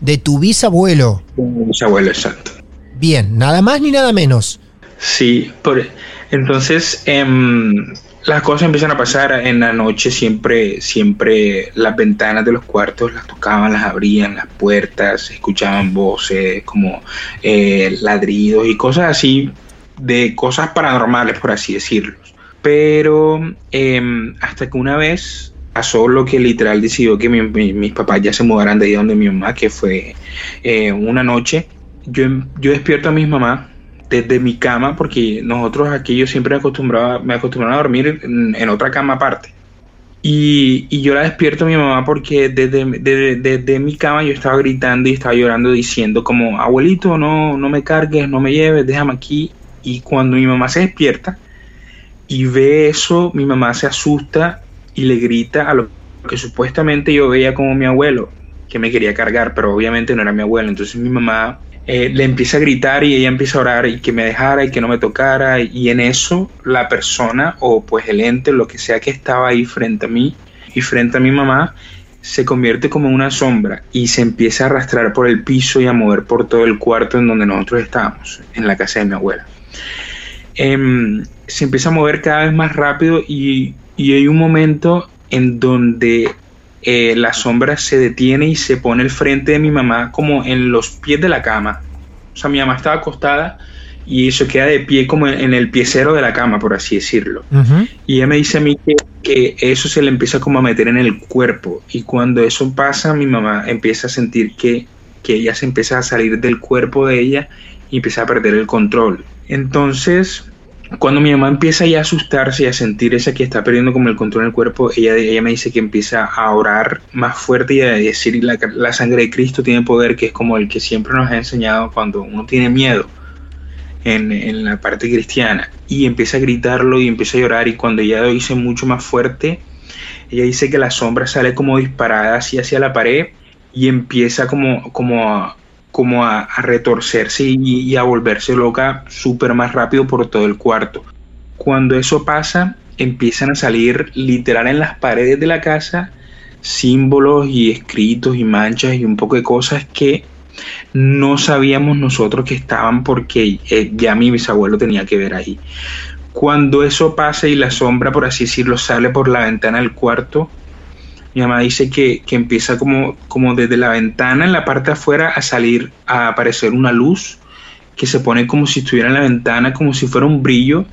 de 0.00 0.16
tu 0.16 0.38
bisabuelo. 0.38 1.22
Bisabuelo, 1.36 2.08
exacto. 2.08 2.52
Bien, 2.98 3.36
nada 3.36 3.60
más 3.62 3.80
ni 3.80 3.90
nada 3.90 4.12
menos. 4.12 4.60
Sí, 4.98 5.52
por, 5.62 5.86
entonces 6.30 7.02
em, 7.06 7.94
las 8.24 8.42
cosas 8.42 8.66
empiezan 8.66 8.90
a 8.90 8.96
pasar 8.96 9.32
en 9.46 9.60
la 9.60 9.72
noche, 9.72 10.10
siempre, 10.10 10.80
siempre 10.80 11.70
las 11.74 11.96
ventanas 11.96 12.44
de 12.44 12.52
los 12.52 12.64
cuartos 12.64 13.12
las 13.12 13.26
tocaban, 13.26 13.72
las 13.72 13.84
abrían, 13.84 14.36
las 14.36 14.46
puertas, 14.46 15.30
escuchaban 15.30 15.94
voces 15.94 16.62
como 16.64 17.02
eh, 17.42 17.96
ladridos 18.00 18.66
y 18.66 18.76
cosas 18.76 19.10
así, 19.10 19.50
de 20.00 20.34
cosas 20.34 20.70
paranormales, 20.70 21.38
por 21.38 21.50
así 21.50 21.74
decirlo. 21.74 22.16
Pero 22.62 23.40
em, 23.70 24.34
hasta 24.40 24.68
que 24.68 24.76
una 24.76 24.96
vez 24.96 25.52
pasó 25.72 26.08
lo 26.08 26.24
que 26.24 26.40
literal 26.40 26.80
decidió 26.80 27.16
que 27.16 27.28
mis 27.28 27.92
papás 27.92 28.20
ya 28.20 28.32
se 28.32 28.42
mudaran 28.42 28.78
de 28.78 28.86
ahí 28.86 28.92
donde 28.94 29.14
mi 29.14 29.26
mamá, 29.26 29.54
que 29.54 29.70
fue 29.70 30.14
eh, 30.64 30.92
una 30.92 31.22
noche, 31.22 31.68
yo, 32.04 32.26
yo 32.60 32.72
despierto 32.72 33.10
a 33.10 33.12
mi 33.12 33.26
mamá 33.26 33.70
desde 34.08 34.40
mi 34.40 34.56
cama, 34.56 34.96
porque 34.96 35.40
nosotros 35.44 35.88
aquí 35.90 36.16
yo 36.16 36.26
siempre 36.26 36.56
acostumbraba, 36.56 37.18
me 37.20 37.34
acostumbraba 37.34 37.74
a 37.74 37.82
dormir 37.82 38.20
en, 38.22 38.68
otra 38.68 38.90
cama 38.90 39.14
aparte. 39.14 39.52
Y, 40.20 40.86
y, 40.90 41.00
yo 41.02 41.14
la 41.14 41.22
despierto 41.22 41.64
a 41.64 41.68
mi 41.68 41.76
mamá 41.76 42.04
porque 42.04 42.48
desde, 42.48 42.84
desde, 43.38 43.78
mi 43.78 43.96
cama 43.96 44.24
yo 44.24 44.32
estaba 44.32 44.56
gritando 44.58 45.08
y 45.08 45.12
estaba 45.12 45.34
llorando 45.34 45.70
diciendo 45.70 46.24
como, 46.24 46.60
abuelito, 46.60 47.16
no, 47.16 47.56
no 47.56 47.68
me 47.68 47.84
cargues, 47.84 48.28
no 48.28 48.40
me 48.40 48.52
lleves, 48.52 48.84
déjame 48.84 49.12
aquí. 49.12 49.52
Y 49.82 50.00
cuando 50.00 50.36
mi 50.36 50.46
mamá 50.46 50.68
se 50.68 50.80
despierta 50.80 51.38
y 52.26 52.44
ve 52.44 52.88
eso, 52.88 53.30
mi 53.34 53.46
mamá 53.46 53.74
se 53.74 53.86
asusta 53.86 54.62
y 54.94 55.02
le 55.02 55.16
grita 55.16 55.70
a 55.70 55.74
lo 55.74 55.90
que 56.28 56.36
supuestamente 56.36 57.12
yo 57.12 57.28
veía 57.28 57.54
como 57.54 57.74
mi 57.74 57.86
abuelo, 57.86 58.30
que 58.68 58.78
me 58.78 58.90
quería 58.90 59.14
cargar, 59.14 59.54
pero 59.54 59.74
obviamente 59.74 60.14
no 60.14 60.22
era 60.22 60.32
mi 60.32 60.42
abuelo. 60.42 60.68
Entonces 60.68 60.96
mi 60.96 61.08
mamá 61.08 61.60
eh, 61.86 62.10
le 62.10 62.24
empieza 62.24 62.58
a 62.58 62.60
gritar 62.60 63.02
y 63.02 63.14
ella 63.14 63.28
empieza 63.28 63.58
a 63.58 63.60
orar 63.62 63.86
y 63.86 64.00
que 64.00 64.12
me 64.12 64.24
dejara 64.24 64.64
y 64.64 64.70
que 64.70 64.80
no 64.80 64.88
me 64.88 64.98
tocara 64.98 65.58
y 65.60 65.88
en 65.88 66.00
eso 66.00 66.50
la 66.64 66.86
persona 66.86 67.56
o 67.60 67.86
pues 67.86 68.08
el 68.08 68.20
ente, 68.20 68.52
lo 68.52 68.68
que 68.68 68.76
sea 68.76 69.00
que 69.00 69.10
estaba 69.10 69.48
ahí 69.48 69.64
frente 69.64 70.04
a 70.04 70.08
mí 70.08 70.36
y 70.74 70.82
frente 70.82 71.16
a 71.16 71.20
mi 71.20 71.30
mamá, 71.30 71.74
se 72.20 72.44
convierte 72.44 72.90
como 72.90 73.08
una 73.08 73.30
sombra 73.30 73.84
y 73.90 74.08
se 74.08 74.20
empieza 74.20 74.64
a 74.64 74.66
arrastrar 74.66 75.14
por 75.14 75.28
el 75.28 75.44
piso 75.44 75.80
y 75.80 75.86
a 75.86 75.94
mover 75.94 76.24
por 76.24 76.46
todo 76.46 76.64
el 76.66 76.78
cuarto 76.78 77.18
en 77.18 77.26
donde 77.26 77.46
nosotros 77.46 77.82
estábamos, 77.82 78.42
en 78.52 78.66
la 78.66 78.76
casa 78.76 79.00
de 79.00 79.06
mi 79.06 79.14
abuela. 79.14 79.46
Em, 80.54 81.24
se 81.46 81.64
empieza 81.64 81.88
a 81.88 81.92
mover 81.92 82.20
cada 82.20 82.44
vez 82.44 82.52
más 82.52 82.74
rápido 82.74 83.22
y, 83.26 83.74
y 83.96 84.12
hay 84.12 84.28
un 84.28 84.36
momento 84.36 85.08
en 85.30 85.60
donde 85.60 86.30
eh, 86.82 87.14
la 87.16 87.32
sombra 87.32 87.76
se 87.76 87.98
detiene 87.98 88.48
y 88.48 88.56
se 88.56 88.76
pone 88.76 89.02
el 89.02 89.10
frente 89.10 89.52
de 89.52 89.58
mi 89.58 89.70
mamá 89.70 90.12
como 90.12 90.44
en 90.44 90.70
los 90.70 90.90
pies 90.90 91.20
de 91.20 91.28
la 91.28 91.42
cama. 91.42 91.80
O 92.32 92.36
sea, 92.36 92.48
mi 92.48 92.58
mamá 92.58 92.76
estaba 92.76 92.96
acostada 92.96 93.58
y 94.06 94.28
eso 94.28 94.46
queda 94.46 94.66
de 94.66 94.80
pie 94.80 95.06
como 95.06 95.26
en, 95.26 95.52
el 95.52 95.70
piecero 95.70 96.14
de 96.14 96.22
la 96.22 96.32
cama, 96.32 96.58
por 96.58 96.72
así 96.74 96.94
decirlo. 96.94 97.44
Y 98.06 98.16
ella 98.16 98.26
me 98.26 98.36
dice 98.36 98.58
a 98.58 98.60
mí 98.60 98.78
que, 99.22 99.56
eso 99.60 99.88
se 99.88 100.00
le 100.00 100.08
empieza 100.08 100.40
como 100.40 100.60
a 100.60 100.62
meter 100.62 100.88
en 100.88 100.96
el 100.96 101.18
cuerpo. 101.18 101.82
Y 101.90 102.02
cuando 102.02 102.42
eso 102.42 102.74
pasa, 102.74 103.12
mi 103.12 103.26
mamá 103.26 103.64
empieza 103.66 104.06
a 104.06 104.10
sentir 104.10 104.54
que, 104.56 104.86
que 105.22 105.34
ella 105.34 105.54
se 105.54 105.66
empieza 105.66 105.98
a 105.98 106.02
salir 106.02 106.40
del 106.40 106.60
cuerpo 106.60 107.06
de 107.06 107.20
ella 107.20 107.48
y 107.90 107.96
empieza 107.96 108.22
a 108.22 108.26
perder 108.26 108.54
el 108.54 108.66
control. 108.66 109.24
Entonces, 109.48 110.44
cuando 110.98 111.20
mi 111.20 111.30
mamá 111.30 111.48
empieza 111.48 111.86
ya 111.86 111.98
a 111.98 112.00
asustarse 112.02 112.62
y 112.62 112.66
a 112.66 112.72
sentir 112.72 113.14
esa 113.14 113.34
que 113.34 113.44
está 113.44 113.62
perdiendo 113.62 113.92
como 113.92 114.08
el 114.08 114.16
control 114.16 114.44
del 114.44 114.52
cuerpo, 114.52 114.90
ella, 114.94 115.42
me 115.42 115.50
dice 115.50 115.70
que 115.70 115.78
empieza 115.78 116.24
a 116.24 116.50
orar 116.52 117.02
más 117.12 117.38
fuerte 117.38 117.74
y 117.74 117.80
a 117.82 117.92
decir 117.92 118.42
la, 118.42 118.92
sangre 118.92 119.22
de 119.22 119.30
Cristo 119.30 119.62
tiene 119.62 119.82
poder, 119.82 120.16
que 120.16 120.26
es 120.26 120.32
como 120.32 120.56
el 120.56 120.68
que 120.68 120.80
siempre 120.80 121.12
nos 121.14 121.30
ha 121.30 121.36
enseñado 121.36 121.90
cuando 121.90 122.22
uno 122.22 122.46
tiene 122.46 122.70
miedo 122.70 123.06
en, 124.04 124.32
en 124.32 124.64
la 124.64 124.80
parte 124.80 125.10
cristiana. 125.10 125.70
Y 125.88 126.06
empieza 126.06 126.38
a 126.38 126.40
gritarlo 126.40 127.00
y 127.00 127.08
empieza 127.08 127.36
a 127.36 127.40
llorar 127.42 127.68
y 127.68 127.76
cuando 127.76 128.00
ella 128.00 128.22
lo 128.22 128.28
dice 128.28 128.54
mucho 128.54 128.86
más 128.86 129.04
fuerte, 129.04 129.60
ella 130.30 130.44
dice 130.44 130.70
que 130.70 130.78
la 130.78 130.90
sombra 130.90 131.26
sale 131.26 131.54
como 131.54 131.78
disparada 131.78 132.36
así 132.36 132.58
hacia 132.58 132.78
la 132.78 132.92
pared 132.92 133.28
y 133.74 133.88
empieza 133.88 134.46
como, 134.46 134.90
como 134.92 135.28
a, 135.28 135.57
como 135.90 136.24
a, 136.24 136.48
retorcerse 136.58 137.44
y, 137.44 137.96
a 137.96 138.02
volverse 138.02 138.54
loca 138.54 139.04
súper 139.08 139.54
más 139.54 139.72
rápido 139.72 140.06
por 140.06 140.26
todo 140.26 140.46
el 140.46 140.56
cuarto. 140.56 141.04
Cuando 141.56 141.96
eso 141.96 142.24
pasa, 142.24 142.76
empiezan 142.98 143.50
a 143.50 143.54
salir 143.54 144.10
literal 144.14 144.68
en 144.68 144.78
las 144.78 144.98
paredes 144.98 145.40
de 145.40 145.46
la 145.46 145.60
casa 145.60 146.12
símbolos 146.60 147.46
y 147.48 147.70
escritos 147.70 148.36
y 148.36 148.44
manchas 148.44 148.94
y 148.94 149.04
un 149.04 149.16
poco 149.16 149.36
de 149.36 149.42
cosas 149.42 149.86
que 149.92 150.24
no 150.92 151.38
sabíamos 151.38 151.96
nosotros 151.96 152.44
que 152.44 152.54
estaban 152.54 153.04
porque 153.04 153.60
eh, 153.70 153.92
ya 153.94 154.14
mi 154.14 154.30
bisabuelo 154.30 154.78
tenía 154.78 155.06
que 155.06 155.16
ver 155.16 155.34
ahí. 155.34 155.58
Cuando 156.32 156.84
eso 156.84 157.16
pasa 157.16 157.48
y 157.48 157.54
la 157.54 157.70
sombra, 157.70 158.12
por 158.12 158.24
así 158.24 158.44
decirlo, 158.44 158.76
sale 158.76 159.10
por 159.10 159.28
la 159.28 159.40
ventana 159.40 159.78
del 159.78 159.92
cuarto, 159.92 160.50
mi 161.34 161.42
mamá 161.42 161.60
dice 161.60 161.90
que, 161.90 162.22
empieza 162.30 162.78
como, 162.78 163.16
como 163.28 163.54
desde 163.54 163.76
la 163.76 163.90
ventana 163.90 164.44
en 164.44 164.52
la 164.52 164.64
parte 164.64 164.86
de 164.86 164.92
afuera 164.92 165.28
a 165.30 165.42
salir, 165.42 165.92
a 166.06 166.28
aparecer 166.28 166.72
una 166.72 166.92
luz 166.92 167.38
que 167.96 168.06
se 168.06 168.20
pone 168.20 168.46
como 168.46 168.66
si 168.66 168.80
estuviera 168.80 169.08
en 169.08 169.14
la 169.14 169.20
ventana, 169.20 169.72
como 169.72 169.92
si 169.92 170.06
fuera 170.06 170.26
un 170.26 170.42
brillo. 170.42 170.84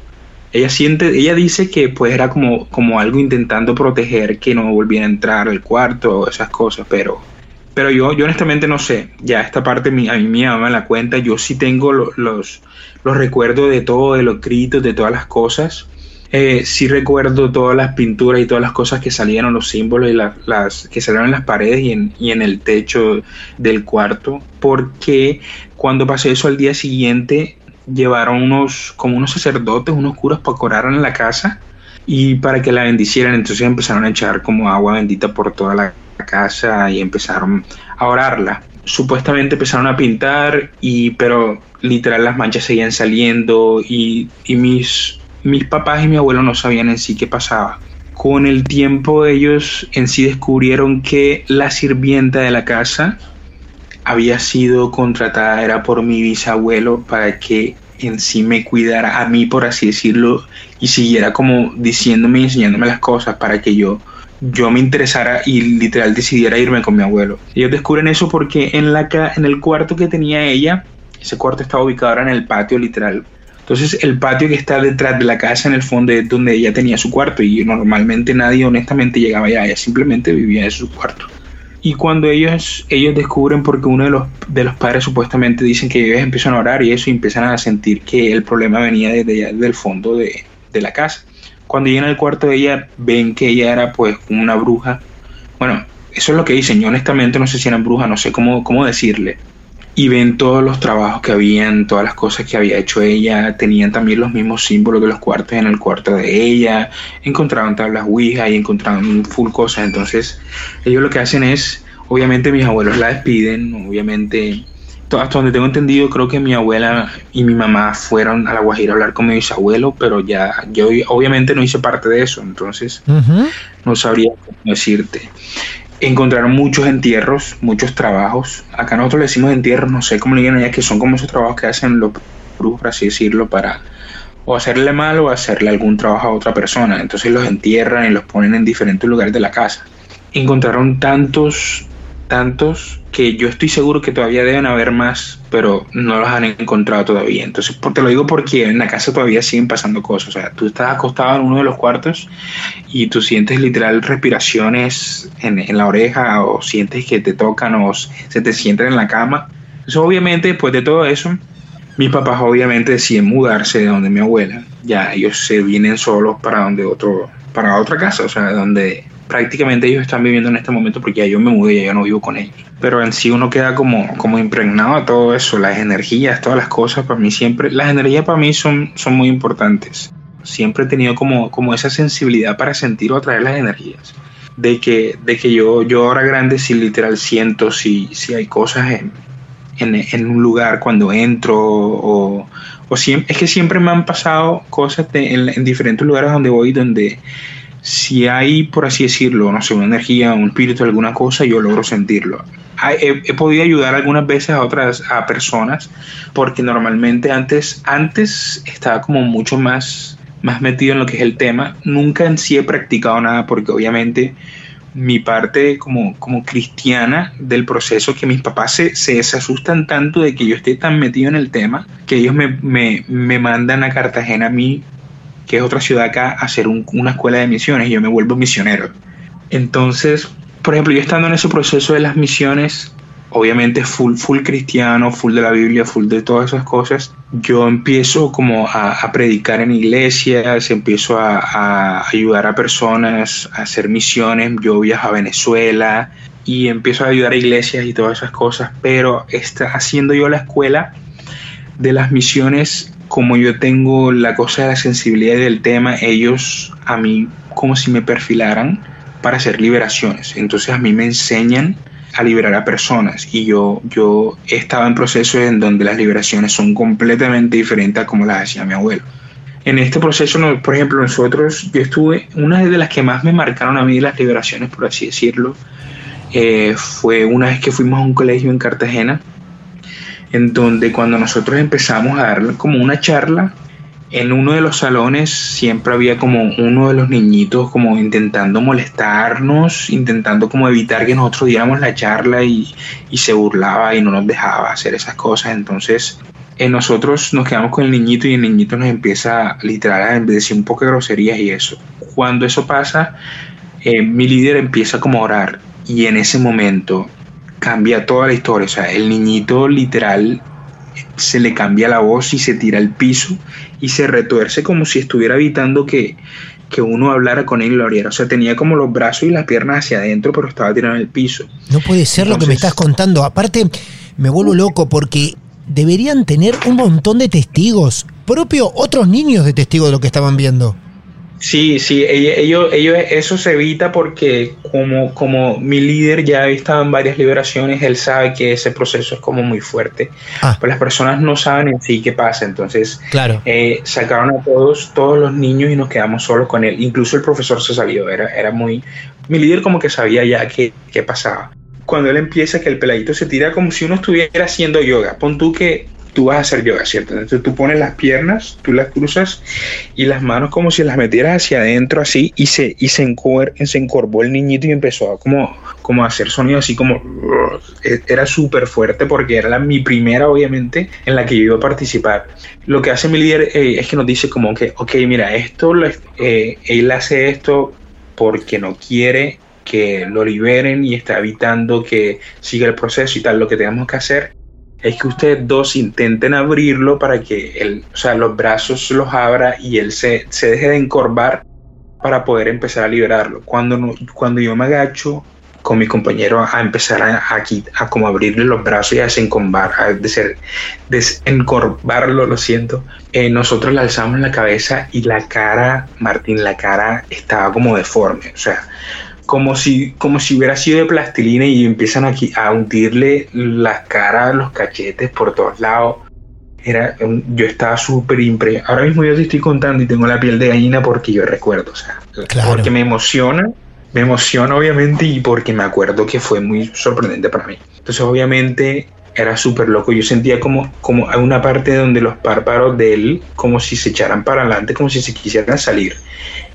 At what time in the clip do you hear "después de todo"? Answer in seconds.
160.49-161.05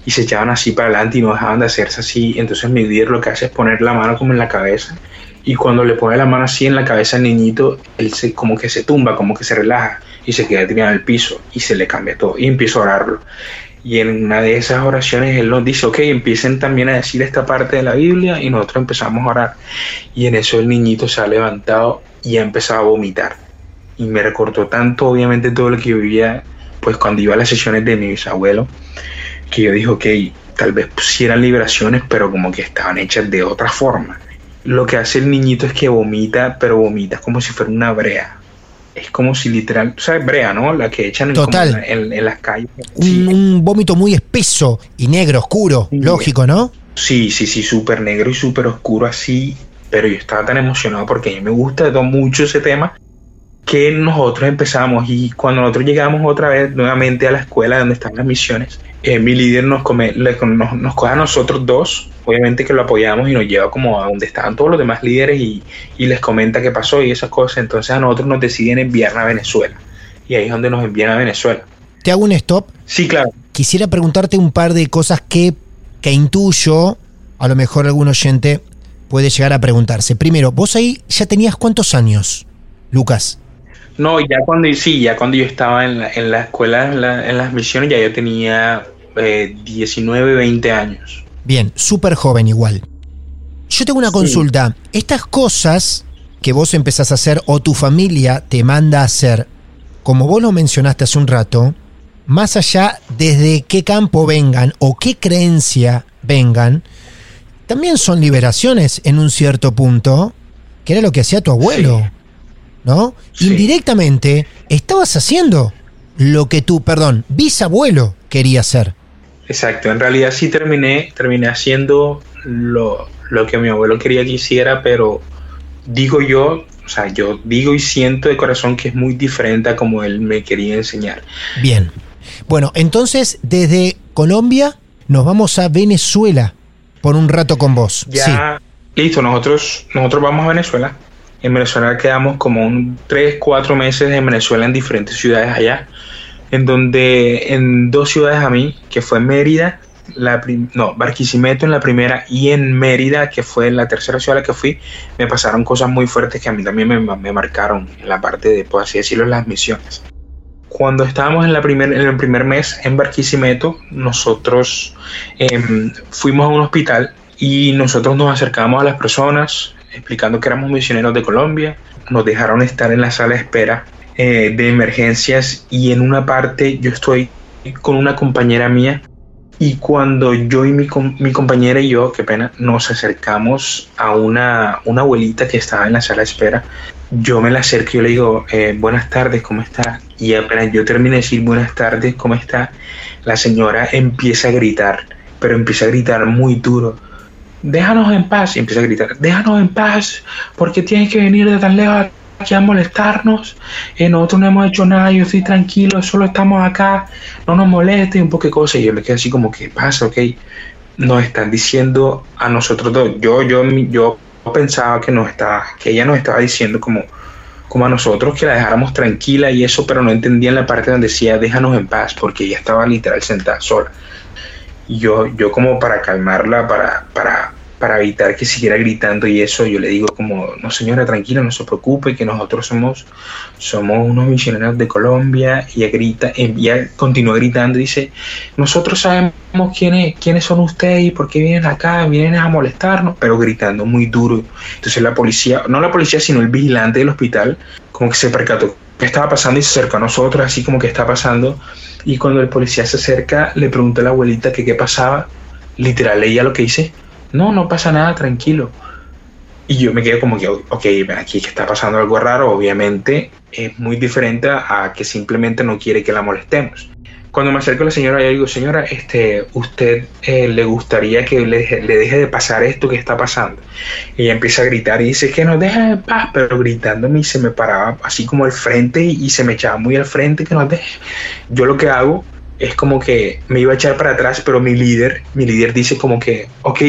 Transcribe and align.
Y 0.04 0.10
se 0.10 0.22
echaban 0.22 0.50
así 0.50 0.72
para 0.72 0.88
adelante 0.88 1.18
y 1.18 1.22
no 1.22 1.32
dejaban 1.32 1.60
de 1.60 1.66
hacerse 1.66 2.00
así. 2.00 2.34
Entonces 2.38 2.70
mi 2.70 2.86
líder 2.86 3.10
lo 3.10 3.20
que 3.20 3.30
hace 3.30 3.46
es 3.46 3.50
poner 3.50 3.80
la 3.82 3.92
mano 3.92 4.16
como 4.16 4.32
en 4.32 4.38
la 4.38 4.48
cabeza. 4.48 4.96
Y 5.44 5.54
cuando 5.54 5.84
le 5.84 5.94
pone 5.94 6.16
la 6.16 6.26
mano 6.26 6.44
así 6.44 6.66
en 6.66 6.74
la 6.74 6.84
cabeza 6.84 7.16
al 7.16 7.22
niñito, 7.22 7.78
él 7.98 8.12
se, 8.12 8.34
como 8.34 8.56
que 8.56 8.68
se 8.68 8.84
tumba, 8.84 9.16
como 9.16 9.34
que 9.34 9.44
se 9.44 9.54
relaja 9.54 10.00
y 10.24 10.32
se 10.32 10.46
queda 10.46 10.66
tirado 10.66 10.90
en 10.90 10.98
el 10.98 11.04
piso 11.04 11.40
y 11.52 11.60
se 11.60 11.74
le 11.74 11.86
cambia 11.86 12.16
todo. 12.16 12.38
Y 12.38 12.46
empiezo 12.46 12.80
a 12.80 12.82
orarlo. 12.82 13.20
Y 13.82 13.98
en 13.98 14.24
una 14.24 14.42
de 14.42 14.56
esas 14.56 14.84
oraciones 14.84 15.38
él 15.38 15.48
nos 15.48 15.64
dice, 15.64 15.86
ok, 15.86 16.00
empiecen 16.00 16.58
también 16.58 16.90
a 16.90 16.94
decir 16.94 17.22
esta 17.22 17.46
parte 17.46 17.76
de 17.76 17.82
la 17.82 17.94
Biblia 17.94 18.42
y 18.42 18.50
nosotros 18.50 18.82
empezamos 18.82 19.26
a 19.26 19.30
orar. 19.30 19.54
Y 20.14 20.26
en 20.26 20.34
eso 20.34 20.60
el 20.60 20.68
niñito 20.68 21.08
se 21.08 21.22
ha 21.22 21.26
levantado 21.26 22.02
y 22.22 22.36
ha 22.36 22.42
empezado 22.42 22.80
a 22.80 22.84
vomitar. 22.84 23.36
Y 23.96 24.04
me 24.04 24.22
recortó 24.22 24.66
tanto, 24.66 25.08
obviamente, 25.08 25.50
todo 25.50 25.70
lo 25.70 25.78
que 25.78 25.94
vivía, 25.94 26.42
pues 26.80 26.96
cuando 26.98 27.22
iba 27.22 27.34
a 27.34 27.36
las 27.38 27.48
sesiones 27.48 27.84
de 27.84 27.96
mi 27.96 28.08
bisabuelo, 28.08 28.68
que 29.50 29.62
yo 29.62 29.72
dije, 29.72 29.88
ok, 29.88 30.06
tal 30.56 30.72
vez 30.72 30.88
sí 31.00 31.24
eran 31.24 31.42
liberaciones, 31.42 32.02
pero 32.08 32.30
como 32.30 32.50
que 32.52 32.62
estaban 32.62 32.98
hechas 32.98 33.30
de 33.30 33.42
otra 33.42 33.68
forma. 33.68 34.20
Lo 34.64 34.86
que 34.86 34.96
hace 34.96 35.18
el 35.18 35.30
niñito 35.30 35.66
es 35.66 35.72
que 35.72 35.88
vomita, 35.88 36.58
pero 36.58 36.76
vomita 36.76 37.18
como 37.18 37.40
si 37.40 37.52
fuera 37.52 37.72
una 37.72 37.92
brea 37.92 38.40
es 38.94 39.10
como 39.10 39.34
si 39.34 39.48
literal, 39.48 39.94
¿sabes? 39.96 40.24
Brea, 40.24 40.52
¿no? 40.52 40.72
La 40.72 40.90
que 40.90 41.06
echan 41.06 41.32
Total. 41.32 41.82
En, 41.86 42.24
las 42.24 42.38
calles. 42.38 42.68
Un, 42.94 43.60
vómito 43.64 43.94
muy 43.96 44.14
espeso 44.14 44.78
y 44.96 45.06
negro, 45.06 45.38
oscuro, 45.38 45.88
lógico, 45.90 46.46
¿no? 46.46 46.72
Sí, 46.94 47.30
sí, 47.30 47.46
sí, 47.46 47.62
súper 47.62 48.00
negro 48.00 48.30
y 48.30 48.34
súper 48.34 48.66
oscuro 48.66 49.06
así, 49.06 49.56
pero 49.88 50.08
yo 50.08 50.16
estaba 50.16 50.44
tan 50.44 50.56
emocionado 50.56 51.06
porque 51.06 51.30
a 51.30 51.34
mí 51.34 51.40
me 51.40 51.50
gusta 51.50 51.90
mucho 52.02 52.44
ese 52.44 52.60
tema 52.60 52.94
que 53.64 53.92
nosotros 53.92 54.48
empezamos 54.48 55.04
y 55.08 55.30
cuando 55.30 55.60
nosotros 55.60 55.84
llegamos 55.84 56.22
otra 56.24 56.48
vez 56.48 56.74
nuevamente 56.74 57.28
a 57.28 57.30
la 57.30 57.40
escuela 57.40 57.78
donde 57.78 57.94
están 57.94 58.16
las 58.16 58.26
misiones, 58.26 58.80
eh, 59.02 59.18
mi 59.18 59.34
líder 59.34 59.64
nos, 59.64 59.82
come, 59.82 60.12
nos, 60.12 60.72
nos 60.74 60.94
coge 60.94 61.12
a 61.12 61.16
nosotros 61.16 61.64
dos, 61.64 62.10
obviamente 62.24 62.64
que 62.64 62.72
lo 62.72 62.82
apoyamos 62.82 63.28
y 63.28 63.32
nos 63.32 63.44
lleva 63.44 63.70
como 63.70 64.02
a 64.02 64.06
donde 64.06 64.26
estaban 64.26 64.56
todos 64.56 64.70
los 64.70 64.78
demás 64.78 65.02
líderes 65.02 65.40
y, 65.40 65.62
y 65.96 66.06
les 66.06 66.20
comenta 66.20 66.60
qué 66.60 66.70
pasó 66.70 67.02
y 67.02 67.10
esas 67.10 67.30
cosas, 67.30 67.58
entonces 67.58 67.90
a 67.90 68.00
nosotros 68.00 68.28
nos 68.28 68.40
deciden 68.40 68.78
enviar 68.78 69.16
a 69.16 69.24
Venezuela 69.24 69.76
y 70.28 70.36
ahí 70.36 70.44
es 70.44 70.50
donde 70.52 70.70
nos 70.70 70.84
envían 70.84 71.10
a 71.10 71.16
Venezuela. 71.16 71.64
¿Te 72.02 72.12
hago 72.12 72.24
un 72.24 72.32
stop? 72.32 72.68
Sí, 72.86 73.08
claro. 73.08 73.30
Quisiera 73.52 73.88
preguntarte 73.88 74.38
un 74.38 74.52
par 74.52 74.74
de 74.74 74.86
cosas 74.86 75.20
que, 75.28 75.54
que 76.00 76.12
intuyo, 76.12 76.96
a 77.38 77.48
lo 77.48 77.56
mejor 77.56 77.86
algún 77.86 78.08
oyente 78.08 78.60
puede 79.08 79.28
llegar 79.28 79.52
a 79.52 79.60
preguntarse. 79.60 80.14
Primero, 80.14 80.52
vos 80.52 80.76
ahí 80.76 81.02
ya 81.08 81.26
tenías 81.26 81.56
cuántos 81.56 81.94
años, 81.94 82.46
Lucas? 82.92 83.38
No, 84.00 84.18
ya 84.18 84.38
cuando 84.46 84.72
sí, 84.72 85.02
ya 85.02 85.14
cuando 85.14 85.36
yo 85.36 85.44
estaba 85.44 85.84
en 85.84 85.98
la, 85.98 86.10
en 86.10 86.30
la 86.30 86.40
escuela, 86.40 86.90
en, 87.28 87.36
las 87.36 87.52
misiones, 87.52 87.90
ya 87.90 87.98
yo 87.98 88.10
tenía 88.14 88.86
eh, 89.14 89.54
19, 89.62 90.36
20 90.36 90.72
años. 90.72 91.22
Bien, 91.44 91.70
súper 91.74 92.14
joven 92.14 92.48
igual. 92.48 92.80
Yo 93.68 93.84
tengo 93.84 93.98
una 93.98 94.10
consulta. 94.10 94.74
Estas 94.94 95.26
cosas 95.26 96.06
que 96.40 96.54
vos 96.54 96.72
empezás 96.72 97.10
a 97.10 97.14
hacer 97.14 97.42
o 97.44 97.60
tu 97.60 97.74
familia 97.74 98.42
te 98.48 98.64
manda 98.64 99.02
a 99.02 99.04
hacer, 99.04 99.46
como 100.02 100.26
vos 100.26 100.40
lo 100.40 100.50
mencionaste 100.50 101.04
hace 101.04 101.18
un 101.18 101.26
rato, 101.26 101.74
más 102.24 102.56
allá 102.56 102.98
desde 103.18 103.60
qué 103.68 103.84
campo 103.84 104.24
vengan 104.24 104.72
o 104.78 104.96
qué 104.96 105.18
creencia 105.18 106.06
vengan, 106.22 106.84
también 107.66 107.98
son 107.98 108.18
liberaciones 108.22 109.02
en 109.04 109.18
un 109.18 109.30
cierto 109.30 109.72
punto, 109.72 110.32
que 110.86 110.94
era 110.94 111.02
lo 111.02 111.12
que 111.12 111.20
hacía 111.20 111.42
tu 111.42 111.50
abuelo. 111.50 112.10
¿No? 112.84 113.14
Indirectamente 113.40 114.46
estabas 114.68 115.16
haciendo 115.16 115.72
lo 116.16 116.48
que 116.48 116.62
tu, 116.62 116.82
perdón, 116.82 117.24
bisabuelo 117.28 118.14
quería 118.28 118.60
hacer. 118.60 118.94
Exacto, 119.48 119.90
en 119.90 119.98
realidad 119.98 120.30
sí 120.30 120.48
terminé, 120.48 121.12
terminé 121.16 121.48
haciendo 121.48 122.22
lo, 122.44 123.08
lo 123.30 123.46
que 123.46 123.58
mi 123.58 123.68
abuelo 123.68 123.98
quería 123.98 124.24
que 124.24 124.32
hiciera, 124.32 124.82
pero 124.82 125.20
digo 125.86 126.20
yo, 126.20 126.64
o 126.84 126.88
sea, 126.88 127.08
yo 127.08 127.40
digo 127.44 127.74
y 127.74 127.78
siento 127.78 128.28
de 128.28 128.36
corazón 128.36 128.76
que 128.76 128.88
es 128.88 128.94
muy 128.94 129.14
diferente 129.14 129.68
a 129.70 129.76
como 129.76 130.02
él 130.04 130.20
me 130.20 130.42
quería 130.42 130.74
enseñar. 130.74 131.22
Bien. 131.62 131.90
Bueno, 132.48 132.72
entonces 132.74 133.38
desde 133.42 133.96
Colombia 134.14 134.76
nos 135.08 135.24
vamos 135.24 135.58
a 135.58 135.68
Venezuela 135.68 136.54
por 137.00 137.16
un 137.16 137.28
rato 137.28 137.58
con 137.58 137.74
vos. 137.74 138.06
Ya, 138.08 138.60
listo, 138.94 139.22
nosotros, 139.22 139.86
nosotros 139.94 140.22
vamos 140.22 140.44
a 140.44 140.48
Venezuela. 140.48 140.96
En 141.42 141.54
Venezuela 141.54 141.96
quedamos 141.96 142.36
como 142.36 142.66
un 142.66 142.98
3, 143.06 143.36
4 143.38 143.76
meses 143.76 144.10
en 144.10 144.26
Venezuela 144.26 144.66
en 144.66 144.72
diferentes 144.72 145.16
ciudades 145.16 145.56
allá, 145.56 145.88
en 146.50 146.66
donde 146.66 147.54
en 147.54 147.90
dos 147.90 148.10
ciudades 148.10 148.42
a 148.42 148.50
mí, 148.50 148.78
que 148.90 149.00
fue 149.00 149.20
Mérida, 149.20 149.80
la 150.14 150.40
no, 150.74 150.94
Barquisimeto 150.94 151.64
en 151.64 151.70
la 151.70 151.80
primera 151.80 152.24
y 152.28 152.50
en 152.50 152.72
Mérida, 152.76 153.30
que 153.30 153.42
fue 153.42 153.70
la 153.70 153.88
tercera 153.88 154.18
ciudad 154.18 154.38
a 154.38 154.40
la 154.40 154.46
que 154.46 154.54
fui, 154.54 154.78
me 155.18 155.26
pasaron 155.26 155.64
cosas 155.64 155.88
muy 155.88 156.06
fuertes 156.06 156.42
que 156.42 156.48
a 156.48 156.52
mí 156.52 156.64
también 156.64 156.88
me, 156.88 157.32
marcaron 157.32 157.88
en 158.00 158.08
la 158.08 158.20
parte 158.20 158.48
de, 158.48 158.64
por 158.64 158.82
así 158.82 158.98
decirlo, 158.98 159.24
las 159.26 159.46
misiones. 159.46 160.02
Cuando 160.68 161.04
estábamos 161.04 161.44
en, 161.44 161.52
la 161.52 161.60
primer, 161.60 161.92
en 161.92 162.00
el 162.00 162.16
primer 162.16 162.44
mes 162.44 162.80
en 162.84 162.96
Barquisimeto, 162.96 163.78
nosotros 163.90 164.94
em, 165.38 165.92
fuimos 166.10 166.46
a 166.46 166.48
un 166.48 166.60
hospital 166.60 167.12
y 167.38 167.72
nosotros 167.72 168.16
nos 168.16 168.32
acercamos 168.32 168.80
a 168.80 168.84
las 168.84 168.96
personas, 168.96 169.74
explicando 169.92 170.40
que 170.40 170.48
éramos 170.48 170.70
misioneros 170.70 171.14
de 171.14 171.22
Colombia. 171.22 171.76
Nos 172.10 172.24
dejaron 172.24 172.62
estar 172.62 172.92
en 172.92 173.00
la 173.00 173.10
sala 173.10 173.34
de 173.34 173.40
espera 173.40 173.84
eh, 174.16 174.52
de 174.56 174.68
emergencias 174.68 175.66
y 175.70 175.92
en 175.92 176.00
una 176.00 176.26
parte 176.26 176.78
yo 176.78 176.90
estoy 176.90 177.28
con 177.80 177.96
una 177.96 178.16
compañera 178.16 178.68
mía 178.68 179.02
y 179.58 179.76
cuando 179.76 180.32
yo 180.32 180.64
y 180.64 180.72
mi, 180.72 180.88
mi, 181.18 181.32
compañera 181.32 181.80
y 181.80 181.90
yo, 181.90 182.12
qué 182.12 182.24
pena, 182.24 182.50
nos 182.58 182.90
acercamos 182.90 183.90
a 183.98 184.16
una, 184.16 184.80
una, 184.86 185.02
abuelita 185.02 185.46
que 185.46 185.58
estaba 185.58 185.86
en 185.86 185.92
la 185.92 186.00
sala 186.00 186.18
de 186.18 186.24
espera, 186.24 186.64
yo 187.10 187.42
me 187.42 187.50
la 187.50 187.60
acerco 187.60 187.90
y 187.92 187.96
yo 187.96 188.02
le 188.02 188.08
digo, 188.08 188.46
eh, 188.50 188.74
buenas 188.78 189.10
tardes, 189.10 189.42
¿cómo 189.42 189.60
está? 189.60 190.00
Y 190.18 190.32
apenas 190.32 190.72
yo 190.72 190.82
terminé 190.86 191.16
de 191.16 191.16
decir 191.16 191.42
buenas 191.42 191.74
tardes, 191.74 192.14
¿cómo 192.14 192.34
está? 192.34 192.72
La 193.24 193.36
señora 193.36 193.86
empieza 193.92 194.48
a 194.48 194.52
gritar, 194.52 195.00
pero 195.38 195.56
empieza 195.56 195.84
a 195.84 195.88
gritar 195.88 196.24
muy 196.24 196.54
duro 196.54 196.96
déjanos 197.62 198.12
en 198.12 198.28
paz. 198.28 198.56
Y 198.56 198.60
empieza 198.60 198.80
a 198.80 198.84
gritar, 198.84 199.18
déjanos 199.18 199.60
en 199.60 199.68
paz, 199.68 200.22
porque 200.56 200.82
tienes 200.82 201.12
que 201.12 201.18
venir 201.18 201.50
de 201.50 201.58
tan 201.58 201.76
lejos 201.76 202.06
aquí 202.38 202.54
a 202.54 202.60
molestarnos. 202.60 203.56
Eh, 203.96 204.08
nosotros 204.08 204.40
no 204.40 204.46
hemos 204.46 204.66
hecho 204.66 204.86
nada, 204.86 205.10
yo 205.10 205.24
estoy 205.24 205.42
tranquilo, 205.42 206.02
solo 206.02 206.26
estamos 206.26 206.62
acá, 206.62 207.06
no 207.46 207.54
nos 207.54 207.68
moleste, 207.68 208.20
un 208.20 208.30
poco 208.30 208.44
de 208.44 208.50
cosas. 208.50 208.80
Y 208.80 208.84
yo 208.84 208.92
me 208.92 209.02
quedé 209.02 209.14
así 209.14 209.30
como, 209.30 209.50
¿qué 209.50 209.68
pasa? 209.68 210.06
Ok, 210.06 210.16
nos 210.96 211.22
están 211.22 211.50
diciendo 211.50 212.24
a 212.36 212.48
nosotros 212.48 212.92
dos. 212.92 213.10
Yo, 213.20 213.42
yo, 213.42 213.64
yo 213.68 214.18
pensaba 214.52 215.00
que, 215.00 215.12
nos 215.12 215.28
estaba, 215.28 215.64
que 215.78 215.90
ella 215.90 216.04
nos 216.04 216.18
estaba 216.18 216.38
diciendo 216.38 216.80
como, 216.80 217.04
como 217.68 217.86
a 217.86 217.88
nosotros 217.88 218.38
que 218.38 218.46
la 218.46 218.54
dejáramos 218.54 218.92
tranquila 218.92 219.50
y 219.50 219.64
eso, 219.64 219.86
pero 219.86 220.02
no 220.02 220.10
entendía 220.10 220.48
en 220.48 220.56
la 220.56 220.66
parte 220.66 220.90
donde 220.90 221.08
decía 221.08 221.38
déjanos 221.38 221.76
en 221.76 221.86
paz, 221.86 222.14
porque 222.14 222.44
ella 222.44 222.58
estaba 222.58 222.86
literal 222.86 223.22
sentada 223.22 223.60
sola 223.60 223.92
yo, 224.98 225.26
yo 225.26 225.50
como 225.52 225.78
para 225.78 226.00
calmarla, 226.02 226.66
para, 226.66 227.06
para, 227.12 227.52
para 227.78 227.98
evitar 228.00 228.36
que 228.36 228.44
siguiera 228.44 228.76
gritando 228.76 229.26
y 229.26 229.40
eso, 229.40 229.64
yo 229.66 229.78
le 229.78 229.88
digo 229.88 230.08
como, 230.08 230.48
no 230.60 230.70
señora, 230.70 231.06
tranquila, 231.06 231.42
no 231.42 231.50
se 231.50 231.64
preocupe, 231.64 232.14
que 232.14 232.26
nosotros 232.26 232.66
somos, 232.66 233.06
somos 233.56 234.08
unos 234.08 234.26
misioneros 234.26 234.76
de 234.76 234.86
Colombia. 234.86 235.66
Y 235.74 235.84
ella 235.84 235.92
grita, 235.92 236.32
ella 236.36 236.88
continúa 236.96 237.36
gritando 237.36 237.78
y 237.78 237.82
dice, 237.82 238.12
nosotros 238.56 239.00
sabemos 239.00 239.32
quiénes, 239.78 240.14
quiénes 240.18 240.44
son 240.44 240.60
ustedes 240.60 241.04
y 241.04 241.10
por 241.10 241.28
qué 241.28 241.40
vienen 241.40 241.66
acá, 241.66 242.06
vienen 242.06 242.36
a 242.36 242.48
molestarnos, 242.48 243.16
pero 243.18 243.38
gritando 243.38 243.86
muy 243.86 244.06
duro. 244.06 244.42
Entonces 244.74 245.02
la 245.02 245.14
policía, 245.14 245.62
no 245.68 245.80
la 245.80 245.90
policía, 245.90 246.20
sino 246.20 246.40
el 246.40 246.48
vigilante 246.48 246.98
del 246.98 247.08
hospital, 247.08 247.56
como 247.92 248.10
que 248.10 248.16
se 248.16 248.30
percató 248.30 248.76
qué 248.98 249.06
estaba 249.06 249.30
pasando 249.30 249.58
y 249.58 249.62
se 249.62 249.80
acercó 249.80 249.96
a 249.96 250.00
nosotros, 250.00 250.44
así 250.44 250.62
como 250.62 250.78
que 250.78 250.86
está 250.86 251.06
pasando 251.06 251.58
y 252.04 252.18
cuando 252.18 252.40
el 252.40 252.48
policía 252.48 252.86
se 252.86 252.96
acerca, 252.96 253.52
le 253.54 253.68
pregunta 253.68 254.00
a 254.00 254.04
la 254.04 254.10
abuelita 254.10 254.52
que 254.52 254.64
qué 254.64 254.74
pasaba. 254.74 255.28
Literal, 255.76 256.22
ella 256.22 256.42
lo 256.42 256.52
que 256.52 256.62
dice, 256.62 256.92
no, 257.32 257.52
no 257.52 257.68
pasa 257.68 257.92
nada, 257.92 258.14
tranquilo. 258.14 258.70
Y 259.66 259.78
yo 259.78 259.92
me 259.94 260.02
quedo 260.02 260.20
como 260.20 260.36
que, 260.36 260.48
ok, 260.48 260.86
aquí 261.16 261.38
está 261.38 261.66
pasando 261.66 261.98
algo 261.98 262.18
raro, 262.18 262.50
obviamente 262.50 263.30
es 263.52 263.78
muy 263.78 263.96
diferente 263.96 264.48
a 264.50 264.92
que 264.94 265.04
simplemente 265.04 265.62
no 265.62 265.78
quiere 265.78 266.02
que 266.02 266.12
la 266.12 266.22
molestemos. 266.22 266.90
Cuando 267.30 267.52
me 267.52 267.58
acerco 267.58 267.84
a 267.84 267.86
la 267.86 267.92
señora, 267.92 268.20
yo 268.20 268.30
digo, 268.30 268.46
señora, 268.48 268.84
este, 268.84 269.46
¿usted 269.52 270.06
eh, 270.22 270.48
le 270.48 270.64
gustaría 270.64 271.24
que 271.24 271.46
le, 271.46 271.58
deje 271.58 272.18
de 272.18 272.26
pasar 272.26 272.64
esto 272.64 272.88
que 272.88 272.96
está 272.96 273.16
pasando? 273.16 273.62
Y 274.16 274.24
ella 274.24 274.32
empieza 274.32 274.62
a 274.62 274.64
gritar 274.64 275.00
y 275.00 275.06
dice 275.06 275.30
que 275.30 275.44
no 275.44 275.56
deja 275.56 275.90
de 275.90 275.96
paz, 275.98 276.30
pero 276.34 276.58
gritándome 276.58 277.20
y 277.20 277.24
se 277.24 277.38
me 277.38 277.50
paraba 277.50 277.98
así 278.02 278.26
como 278.26 278.46
al 278.46 278.52
frente 278.52 279.04
y, 279.04 279.30
se 279.30 279.44
me 279.44 279.52
echaba 279.52 279.76
muy 279.78 279.94
al 279.94 280.06
frente 280.06 280.44
que 280.44 280.54
nos 280.54 280.68
deje. 280.68 280.98
Yo 281.50 281.66
lo 281.66 281.76
que 281.76 281.88
hago 281.88 282.24
es 282.58 282.74
como 282.74 282.98
que 282.98 283.40
me 283.46 283.60
iba 283.60 283.72
a 283.72 283.76
echar 283.76 283.96
para 283.96 284.10
atrás, 284.10 284.42
pero 284.44 284.58
mi 284.58 284.74
líder, 284.74 285.22
mi 285.34 285.46
líder 285.46 285.72
dice 285.72 285.96
como 285.96 286.18
que, 286.18 286.48
ok, 286.62 286.82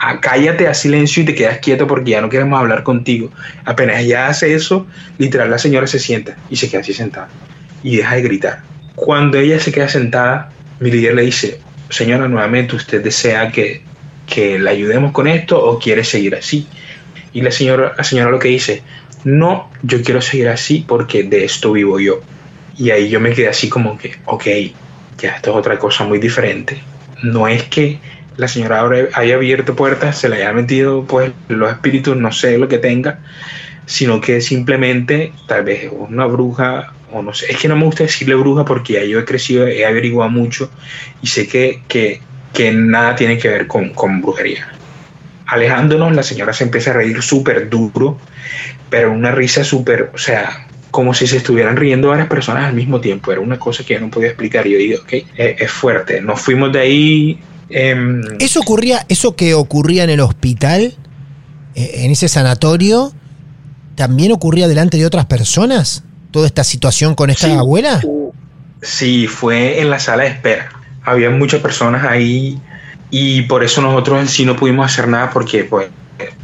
ah, 0.00 0.20
cállate 0.20 0.68
a 0.68 0.74
silencio 0.74 1.22
y 1.22 1.26
te 1.26 1.34
quedas 1.34 1.58
quieto 1.60 1.86
porque 1.86 2.10
ya 2.10 2.20
no 2.20 2.28
queremos 2.28 2.60
hablar 2.60 2.82
contigo. 2.82 3.30
Apenas 3.64 4.00
ella 4.00 4.28
hace 4.28 4.52
eso, 4.52 4.86
literal 5.16 5.50
la 5.50 5.58
señora 5.58 5.86
se 5.86 5.98
sienta 5.98 6.36
y 6.50 6.56
se 6.56 6.68
queda 6.68 6.82
así 6.82 6.92
sentada 6.92 7.30
y 7.82 7.96
deja 7.96 8.14
de 8.16 8.22
gritar. 8.22 8.77
Cuando 8.98 9.38
ella 9.38 9.60
se 9.60 9.70
queda 9.70 9.88
sentada, 9.88 10.50
mi 10.80 10.90
líder 10.90 11.14
le 11.14 11.22
dice, 11.22 11.60
señora, 11.88 12.26
nuevamente 12.26 12.74
usted 12.74 13.00
desea 13.00 13.52
que, 13.52 13.82
que 14.26 14.58
le 14.58 14.68
ayudemos 14.68 15.12
con 15.12 15.28
esto 15.28 15.64
o 15.64 15.78
quiere 15.78 16.02
seguir 16.02 16.34
así. 16.34 16.66
Y 17.32 17.42
la 17.42 17.52
señora, 17.52 17.94
la 17.96 18.02
señora 18.02 18.32
lo 18.32 18.40
que 18.40 18.48
dice, 18.48 18.82
no, 19.22 19.70
yo 19.84 20.02
quiero 20.02 20.20
seguir 20.20 20.48
así 20.48 20.84
porque 20.86 21.22
de 21.22 21.44
esto 21.44 21.72
vivo 21.72 22.00
yo. 22.00 22.20
Y 22.76 22.90
ahí 22.90 23.08
yo 23.08 23.20
me 23.20 23.32
quedé 23.32 23.48
así 23.48 23.68
como 23.68 23.96
que, 23.96 24.16
ok, 24.24 24.44
ya 25.16 25.36
esto 25.36 25.50
es 25.52 25.56
otra 25.56 25.78
cosa 25.78 26.02
muy 26.02 26.18
diferente. 26.18 26.82
No 27.22 27.46
es 27.46 27.62
que 27.64 28.00
la 28.36 28.48
señora 28.48 28.84
haya 29.14 29.36
abierto 29.36 29.76
puertas, 29.76 30.18
se 30.18 30.28
le 30.28 30.36
haya 30.36 30.52
metido 30.52 31.04
pues 31.04 31.30
los 31.46 31.70
espíritus, 31.70 32.16
no 32.16 32.32
sé 32.32 32.58
lo 32.58 32.66
que 32.66 32.78
tenga, 32.78 33.20
sino 33.86 34.20
que 34.20 34.40
simplemente 34.40 35.32
tal 35.46 35.62
vez 35.62 35.88
una 35.92 36.26
bruja 36.26 36.94
o 37.12 37.22
no 37.22 37.32
sé, 37.32 37.50
es 37.50 37.58
que 37.58 37.68
no 37.68 37.76
me 37.76 37.84
gusta 37.84 38.04
decirle 38.04 38.34
bruja 38.34 38.64
porque 38.64 38.94
ya 38.94 39.04
yo 39.04 39.18
he 39.18 39.24
crecido, 39.24 39.66
he 39.66 39.84
averiguado 39.84 40.30
mucho 40.30 40.70
y 41.22 41.26
sé 41.26 41.46
que, 41.46 41.82
que, 41.88 42.20
que 42.52 42.72
nada 42.72 43.14
tiene 43.14 43.38
que 43.38 43.48
ver 43.48 43.66
con, 43.66 43.90
con 43.90 44.20
brujería. 44.20 44.68
Alejándonos, 45.46 46.14
la 46.14 46.22
señora 46.22 46.52
se 46.52 46.64
empieza 46.64 46.90
a 46.90 46.94
reír 46.94 47.22
súper 47.22 47.70
duro, 47.70 48.18
pero 48.90 49.12
una 49.12 49.32
risa 49.32 49.64
súper, 49.64 50.10
o 50.14 50.18
sea, 50.18 50.66
como 50.90 51.14
si 51.14 51.26
se 51.26 51.38
estuvieran 51.38 51.76
riendo 51.76 52.08
varias 52.08 52.28
personas 52.28 52.64
al 52.64 52.74
mismo 52.74 53.00
tiempo. 53.00 53.32
Era 53.32 53.40
una 53.40 53.58
cosa 53.58 53.84
que 53.84 53.94
yo 53.94 54.00
no 54.00 54.10
podía 54.10 54.28
explicar. 54.28 54.66
Yo 54.66 54.78
digo, 54.78 55.00
ok, 55.02 55.12
es, 55.36 55.70
fuerte. 55.70 56.20
Nos 56.20 56.40
fuimos 56.40 56.72
de 56.72 56.80
ahí. 56.80 57.38
Em, 57.70 58.22
eso 58.38 58.60
ocurría, 58.60 59.04
eso 59.08 59.36
que 59.36 59.54
ocurría 59.54 60.04
en 60.04 60.10
el 60.10 60.20
hospital, 60.20 60.94
eh, 61.74 61.90
en 62.04 62.10
ese 62.10 62.28
sanatorio, 62.28 63.12
también 63.94 64.32
ocurría 64.32 64.68
delante 64.68 64.96
de 64.96 65.06
otras 65.06 65.26
personas. 65.26 66.04
Toda 66.30 66.46
esta 66.46 66.64
situación 66.64 67.14
con 67.14 67.30
esta 67.30 67.58
abuela. 67.58 68.00
Sí, 68.82 69.26
fue 69.26 69.80
en 69.80 69.90
la 69.90 69.98
sala 69.98 70.24
de 70.24 70.30
espera. 70.30 70.70
Había 71.02 71.30
muchas 71.30 71.60
personas 71.60 72.04
ahí 72.04 72.60
y 73.10 73.42
por 73.42 73.64
eso 73.64 73.80
nosotros 73.80 74.20
en 74.20 74.28
sí 74.28 74.44
no 74.44 74.56
pudimos 74.56 74.86
hacer 74.86 75.08
nada 75.08 75.30
porque 75.30 75.64
pues 75.64 75.88